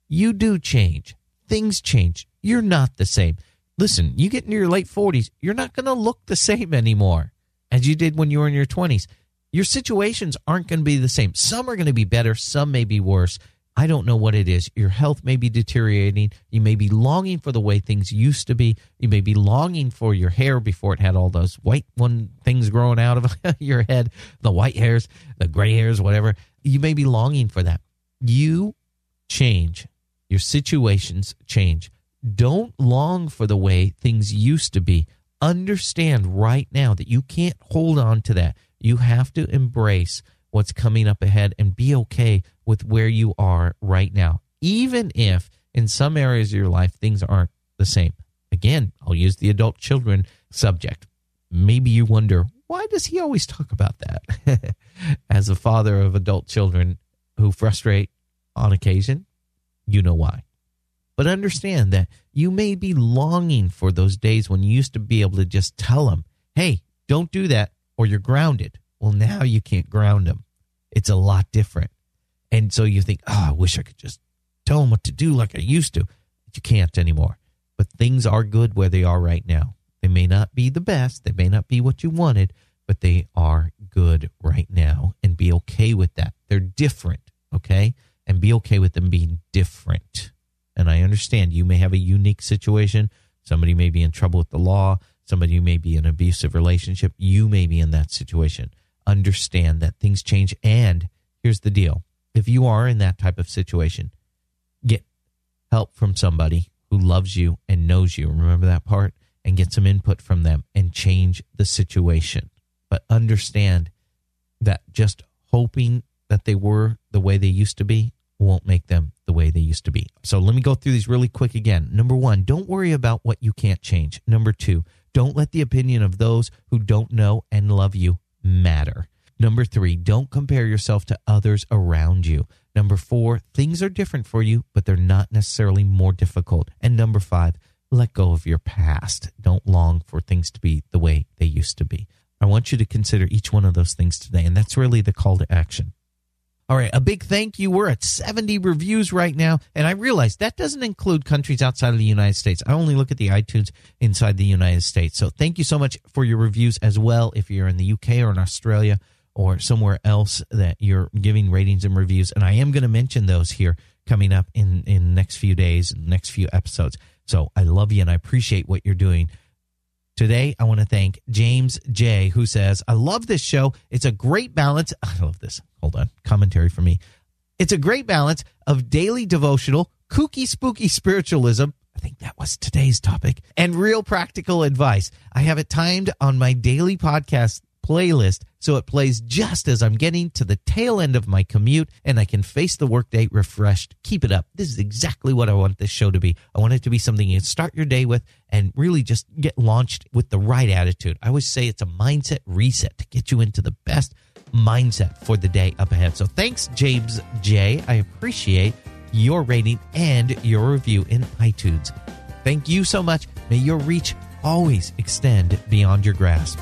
You 0.08 0.34
do 0.34 0.58
change. 0.58 1.16
Things 1.48 1.82
change. 1.82 2.28
You're 2.42 2.62
not 2.62 2.98
the 2.98 3.06
same 3.06 3.38
listen, 3.82 4.14
you 4.16 4.30
get 4.30 4.44
into 4.46 4.56
your 4.56 4.68
late 4.68 4.86
40s, 4.86 5.32
you're 5.40 5.56
not 5.56 5.74
going 5.74 5.88
to 5.88 5.94
look 5.94 6.20
the 6.28 6.36
same 6.36 6.72
anymore 6.72 7.34
as 7.72 7.88
you 7.88 7.96
did 7.96 8.16
when 8.16 8.30
you 8.30 8.40
were 8.40 8.48
in 8.48 8.54
your 8.54 8.68
20s. 8.68 9.08
Your 9.52 9.64
situations 9.64 10.38
aren't 10.46 10.68
going 10.68 10.82
to 10.82 10.86
be 10.86 10.98
the 10.98 11.10
same. 11.10 11.34
Some 11.34 11.68
are 11.68 11.76
going 11.76 11.88
to 11.88 11.94
be 11.94 12.06
better, 12.06 12.36
some 12.36 12.72
may 12.72 12.86
be 12.86 13.00
worse. 13.00 13.40
I 13.76 13.88
don't 13.88 14.06
know 14.06 14.18
what 14.18 14.36
it 14.36 14.48
is. 14.48 14.70
Your 14.76 14.90
health 14.90 15.24
may 15.24 15.36
be 15.36 15.50
deteriorating. 15.50 16.32
You 16.52 16.62
may 16.62 16.76
be 16.76 16.90
longing 16.90 17.40
for 17.40 17.52
the 17.52 17.62
way 17.62 17.80
things 17.80 18.12
used 18.12 18.48
to 18.48 18.56
be. 18.56 18.76
You 19.00 19.08
may 19.08 19.22
be 19.22 19.34
longing 19.34 19.90
for 19.90 20.14
your 20.14 20.30
hair 20.30 20.60
before 20.60 20.94
it 20.94 21.00
had 21.00 21.16
all 21.16 21.30
those 21.30 21.56
white 21.56 21.86
one 21.96 22.30
things 22.44 22.70
growing 22.70 23.00
out 23.00 23.18
of 23.18 23.36
your 23.60 23.84
head, 23.90 24.12
the 24.42 24.52
white 24.52 24.76
hairs, 24.76 25.08
the 25.38 25.48
gray 25.48 25.74
hairs, 25.74 26.00
whatever. 26.00 26.36
You 26.62 26.80
may 26.80 26.94
be 26.94 27.06
longing 27.06 27.48
for 27.48 27.64
that. 27.64 27.82
You 28.20 28.76
change. 29.28 29.88
Your 30.30 30.40
situations 30.40 31.34
change. 31.48 31.92
Don't 32.24 32.74
long 32.80 33.30
for 33.30 33.48
the 33.48 33.58
way 33.58 33.90
things 33.90 34.34
used 34.34 34.74
to 34.74 34.82
be. 34.82 35.08
Understand 35.42 36.40
right 36.40 36.68
now 36.72 36.94
that 36.94 37.08
you 37.08 37.24
can't 37.24 37.58
hold 37.62 37.98
on 37.98 38.22
to 38.24 38.34
that. 38.36 38.56
You 38.80 38.98
have 38.98 39.34
to 39.34 39.50
embrace 39.50 40.22
what's 40.52 40.72
coming 40.72 41.08
up 41.08 41.24
ahead 41.24 41.56
and 41.58 41.76
be 41.76 41.96
okay 41.96 42.44
with 42.66 42.86
where 42.86 43.08
you 43.08 43.34
are 43.38 43.76
right 43.82 44.14
now, 44.14 44.42
even 44.60 45.12
if 45.16 45.50
in 45.74 45.88
some 45.88 46.18
areas 46.18 46.52
of 46.52 46.58
your 46.58 46.68
life 46.68 46.94
things 46.94 47.24
aren't 47.24 47.50
the 47.78 47.86
same. 47.86 48.14
Again, 48.52 48.92
I'll 49.02 49.16
use 49.16 49.38
the 49.38 49.50
adult 49.50 49.78
children 49.78 50.28
subject. 50.52 51.08
Maybe 51.50 51.90
you 51.90 52.06
wonder, 52.06 52.46
why 52.68 52.86
does 52.92 53.08
he 53.08 53.20
always 53.20 53.46
talk 53.48 53.72
about 53.72 53.96
that? 54.00 54.76
As 55.30 55.50
a 55.50 55.56
father 55.56 56.00
of 56.02 56.16
adult 56.16 56.48
children 56.48 57.00
who 57.38 57.52
frustrate 57.52 58.12
on 58.56 58.72
occasion, 58.72 59.26
you 59.88 60.02
know 60.02 60.14
why. 60.14 60.44
But 61.18 61.28
understand 61.28 61.92
that 61.94 62.08
you 62.32 62.52
may 62.52 62.76
be 62.76 62.94
longing 62.94 63.70
for 63.70 63.92
those 63.92 64.18
days 64.18 64.50
when 64.50 64.64
you 64.64 64.74
used 64.74 64.94
to 64.94 65.00
be 65.00 65.22
able 65.22 65.38
to 65.38 65.46
just 65.46 65.78
tell 65.78 66.10
them, 66.10 66.26
hey, 66.56 66.82
don't 67.08 67.32
do 67.32 67.48
that 67.48 67.72
or 67.98 68.06
you're 68.06 68.20
grounded. 68.20 68.80
Well, 69.00 69.12
now 69.12 69.44
you 69.44 69.62
can't 69.62 69.90
ground 69.90 70.28
them. 70.28 70.46
It's 70.92 71.10
a 71.10 71.16
lot 71.16 71.52
different. 71.52 71.92
And 72.52 72.74
so 72.74 72.84
you 72.84 73.02
think, 73.02 73.22
oh, 73.28 73.48
I 73.50 73.52
wish 73.52 73.78
I 73.78 73.84
could 73.84 73.98
just 73.98 74.20
tell 74.66 74.82
them 74.82 74.90
what 74.90 75.04
to 75.06 75.12
do 75.12 75.34
like 75.34 75.56
I 75.56 75.60
used 75.60 75.94
to. 75.96 76.02
But 76.02 76.56
you 76.56 76.62
can't 76.62 76.98
anymore. 76.98 77.38
But 77.78 77.90
things 77.90 78.26
are 78.26 78.44
good 78.44 78.76
where 78.76 78.90
they 78.90 79.04
are 79.04 79.20
right 79.20 79.46
now. 79.46 79.76
They 80.02 80.08
may 80.08 80.28
not 80.28 80.54
be 80.54 80.70
the 80.70 80.82
best, 80.82 81.24
they 81.24 81.32
may 81.32 81.50
not 81.50 81.68
be 81.68 81.80
what 81.80 82.04
you 82.04 82.10
wanted, 82.10 82.54
but 82.88 83.02
they 83.02 83.28
are 83.36 83.72
good 83.90 84.30
right 84.42 84.68
now. 84.70 85.14
And 85.24 85.38
be 85.38 85.54
okay 85.54 85.94
with 85.94 86.16
that. 86.16 86.34
They're 86.48 86.60
different, 86.60 87.32
okay? 87.56 87.94
And 88.26 88.42
be 88.42 88.52
okay 88.54 88.80
with 88.80 88.94
them 88.94 89.10
being 89.10 89.40
different. 89.54 90.32
And 90.76 90.90
I 90.90 91.02
understand 91.02 91.54
you 91.54 91.66
may 91.66 91.78
have 91.78 91.94
a 91.94 91.98
unique 91.98 92.42
situation. 92.42 93.12
Somebody 93.44 93.74
may 93.74 93.90
be 93.90 94.02
in 94.02 94.12
trouble 94.12 94.40
with 94.40 94.50
the 94.50 94.60
law. 94.60 95.00
Somebody 95.26 95.60
may 95.60 95.78
be 95.78 95.96
in 95.96 96.06
an 96.06 96.10
abusive 96.10 96.56
relationship. 96.56 97.14
You 97.18 97.48
may 97.48 97.68
be 97.68 97.80
in 97.80 97.92
that 97.92 98.12
situation. 98.12 98.74
Understand 99.06 99.82
that 99.82 99.96
things 100.00 100.24
change. 100.24 100.56
And 100.64 101.10
here's 101.44 101.62
the 101.62 101.72
deal 101.72 102.04
if 102.34 102.48
you 102.48 102.66
are 102.66 102.88
in 102.88 102.98
that 103.00 103.18
type 103.18 103.38
of 103.38 103.50
situation, 103.50 104.12
get 104.86 105.04
help 105.72 105.96
from 105.96 106.16
somebody 106.16 106.68
who 106.90 106.98
loves 106.98 107.36
you 107.36 107.58
and 107.68 107.88
knows 107.88 108.18
you. 108.18 108.30
Remember 108.30 108.66
that 108.66 108.86
part? 108.86 109.14
And 109.44 109.58
get 109.58 109.74
some 109.74 109.88
input 109.88 110.22
from 110.22 110.44
them 110.44 110.66
and 110.76 110.94
change 110.94 111.42
the 111.56 111.66
situation. 111.66 112.52
But 112.90 113.06
understand 113.10 113.90
that 114.60 114.82
just 114.92 115.24
hoping 115.52 116.04
that 116.30 116.46
they 116.46 116.54
were 116.54 116.98
the 117.10 117.20
way 117.20 117.38
they 117.38 117.48
used 117.48 117.78
to 117.80 117.86
be 117.86 118.14
won't 118.38 118.68
make 118.68 118.88
them 118.88 119.14
the 119.32 119.38
way 119.38 119.50
they 119.50 119.62
used 119.62 119.86
to 119.86 119.92
be. 119.92 120.08
So 120.24 120.40
let 120.40 120.54
me 120.54 120.62
go 120.62 120.76
through 120.76 120.92
these 120.92 121.08
really 121.08 121.30
quick 121.30 121.56
again. 121.56 121.88
Number 121.94 122.16
one, 122.16 122.44
don't 122.44 122.68
worry 122.68 122.92
about 122.92 123.22
what 123.24 123.38
you 123.40 123.54
can't 123.54 123.82
change. 123.82 124.22
Number 124.28 124.52
two, 124.52 124.84
don't 125.14 125.38
let 125.38 125.52
the 125.52 125.62
opinion 125.62 126.04
of 126.04 126.18
those 126.18 126.52
who 126.70 126.80
don't 126.80 127.14
know 127.14 127.46
and 127.50 127.72
love 127.72 127.96
you 127.96 128.20
matter. 128.44 129.08
Number 129.40 129.64
three, 129.64 129.96
don't 129.96 130.30
compare 130.30 130.66
yourself 130.66 131.06
to 131.06 131.20
others 131.26 131.66
around 131.72 132.26
you. 132.26 132.46
Number 132.76 132.98
four, 132.98 133.40
things 133.54 133.82
are 133.82 133.90
different 133.90 134.28
for 134.28 134.44
you, 134.44 134.66
but 134.74 134.84
they're 134.84 134.98
not 134.98 135.32
necessarily 135.32 135.86
more 135.86 136.12
difficult. 136.12 136.70
And 136.82 136.98
number 136.98 137.22
five, 137.22 137.56
let 137.90 138.12
go 138.12 138.34
of 138.34 138.46
your 138.46 138.60
past. 138.60 139.30
Don't 139.40 139.66
long 139.66 140.02
for 140.06 140.20
things 140.20 140.52
to 140.52 140.60
be 140.60 140.84
the 140.92 141.00
way 141.00 141.26
they 141.38 141.46
used 141.46 141.78
to 141.78 141.86
be. 141.86 142.06
I 142.42 142.48
want 142.48 142.74
you 142.74 142.78
to 142.78 142.86
consider 142.86 143.28
each 143.32 143.54
one 143.54 143.64
of 143.64 143.76
those 143.76 143.94
things 143.94 144.20
today. 144.20 144.44
And 144.44 144.58
that's 144.58 144.76
really 144.76 145.00
the 145.00 145.14
call 145.14 145.38
to 145.38 145.52
action. 145.52 145.94
All 146.70 146.78
right, 146.78 146.90
a 146.94 147.02
big 147.02 147.24
thank 147.24 147.60
you. 147.60 147.70
We're 147.70 147.90
at 147.90 148.04
70 148.04 148.60
reviews 148.60 149.12
right 149.12 149.36
now, 149.36 149.60
and 149.76 149.86
I 149.86 149.92
realize 149.92 150.38
that 150.38 150.56
doesn't 150.56 150.84
include 150.84 151.26
countries 151.26 151.62
outside 151.62 151.90
of 151.90 151.98
the 151.98 152.06
United 152.06 152.36
States. 152.36 152.64
I 152.66 152.72
only 152.72 152.96
look 152.96 153.12
at 153.12 153.18
the 153.18 153.28
iTunes 153.28 153.72
inside 154.00 154.38
the 154.38 154.46
United 154.46 154.84
States. 154.84 155.18
So 155.18 155.30
thank 155.30 155.58
you 155.58 155.66
so 155.66 155.78
much 155.78 155.98
for 156.08 156.24
your 156.24 156.38
reviews 156.38 156.78
as 156.78 156.98
well. 156.98 157.34
If 157.36 157.52
you're 157.52 157.68
in 157.68 157.76
the 157.76 157.92
UK 157.92 158.20
or 158.20 158.32
in 158.32 158.38
Australia 158.38 159.00
or 159.36 159.60
somewhere 159.60 160.00
else 160.06 160.42
that 160.50 160.78
you're 160.80 161.10
giving 161.20 161.52
ratings 161.52 161.84
and 161.84 161.96
reviews, 161.96 162.32
and 162.32 162.44
I 162.44 162.54
am 162.54 162.72
going 162.72 162.84
to 162.84 162.90
mention 162.90 163.26
those 163.26 163.52
here 163.52 163.76
coming 164.08 164.32
up 164.32 164.48
in 164.54 164.84
in 164.88 165.14
next 165.14 165.38
few 165.38 165.56
days, 165.56 165.94
next 165.98 166.30
few 166.30 166.48
episodes. 166.54 166.98
So 167.26 167.52
I 167.56 167.64
love 167.64 167.92
you 167.92 168.02
and 168.02 168.10
I 168.10 168.14
appreciate 168.14 168.68
what 168.68 168.86
you're 168.86 168.96
doing. 168.96 169.30
Today, 170.22 170.54
I 170.60 170.66
want 170.66 170.80
to 170.80 170.86
thank 170.86 171.20
James 171.32 171.80
J., 171.92 172.30
who 172.30 172.46
says, 172.46 172.84
I 172.88 172.94
love 172.94 173.26
this 173.26 173.42
show. 173.42 173.74
It's 173.90 174.06
a 174.06 174.12
great 174.12 174.54
balance. 174.54 174.94
I 175.04 175.18
love 175.20 175.40
this. 175.40 175.64
Hold 175.80 175.96
on. 175.96 176.12
Commentary 176.24 176.70
for 176.70 176.84
me. 176.84 177.00
It's 177.58 177.72
a 177.72 177.78
great 177.80 178.06
balance 178.06 178.44
of 178.68 178.88
daily 178.88 179.26
devotional, 179.26 179.90
kooky, 180.12 180.48
spooky 180.48 180.88
spiritualism. 180.90 181.70
I 181.96 182.00
think 182.00 182.20
that 182.20 182.38
was 182.38 182.56
today's 182.56 183.00
topic, 183.00 183.42
and 183.58 183.74
real 183.74 184.04
practical 184.04 184.62
advice. 184.62 185.10
I 185.34 185.40
have 185.40 185.58
it 185.58 185.70
timed 185.70 186.12
on 186.22 186.38
my 186.38 186.54
daily 186.54 186.98
podcast 186.98 187.62
playlist 187.86 188.44
so 188.60 188.76
it 188.76 188.86
plays 188.86 189.22
just 189.22 189.68
as 189.68 189.82
I'm 189.82 189.96
getting 189.96 190.30
to 190.32 190.46
the 190.46 190.58
tail 190.66 191.00
end 191.00 191.16
of 191.16 191.28
my 191.28 191.44
commute 191.44 191.90
and 192.06 192.20
I 192.20 192.26
can 192.26 192.44
face 192.44 192.78
the 192.78 192.88
workday 192.88 193.28
refreshed. 193.32 193.96
Keep 194.04 194.24
it 194.24 194.32
up. 194.32 194.46
This 194.56 194.70
is 194.70 194.78
exactly 194.78 195.34
what 195.34 195.50
I 195.50 195.54
want 195.54 195.78
this 195.78 195.90
show 195.90 196.12
to 196.12 196.20
be. 196.20 196.36
I 196.56 196.60
want 196.60 196.74
it 196.74 196.84
to 196.84 196.90
be 196.90 196.98
something 196.98 197.28
you 197.28 197.40
start 197.40 197.76
your 197.76 197.86
day 197.86 198.06
with 198.06 198.24
and 198.50 198.72
really 198.76 199.04
just 199.04 199.26
get 199.40 199.58
launched 199.58 200.06
with 200.14 200.30
the 200.30 200.40
right 200.40 200.70
attitude. 200.70 201.18
I 201.22 201.30
always 201.30 201.48
say 201.48 201.68
it's 201.68 201.82
a 201.82 201.88
mindset 201.88 202.40
reset 202.46 202.98
to 203.00 203.08
get 203.08 203.32
you 203.32 203.42
into 203.42 203.62
the 203.62 203.76
best 203.86 204.14
mindset 204.54 205.18
for 205.26 205.38
the 205.38 205.48
day 205.48 205.74
up 205.80 205.92
ahead. 205.92 206.16
So 206.16 206.26
thanks, 206.26 206.70
James 206.76 207.20
J. 207.42 207.84
I 207.88 207.96
appreciate 207.96 208.74
your 209.12 209.44
rating 209.44 209.80
and 209.94 210.44
your 210.44 210.72
review 210.72 211.06
in 211.10 211.22
iTunes. 211.40 211.92
Thank 212.44 212.70
you 212.70 212.84
so 212.84 213.04
much. 213.04 213.28
May 213.50 213.58
your 213.58 213.78
reach 213.80 214.16
always 214.44 214.94
extend 214.98 215.60
beyond 215.70 216.06
your 216.06 216.16
grasp. 216.16 216.60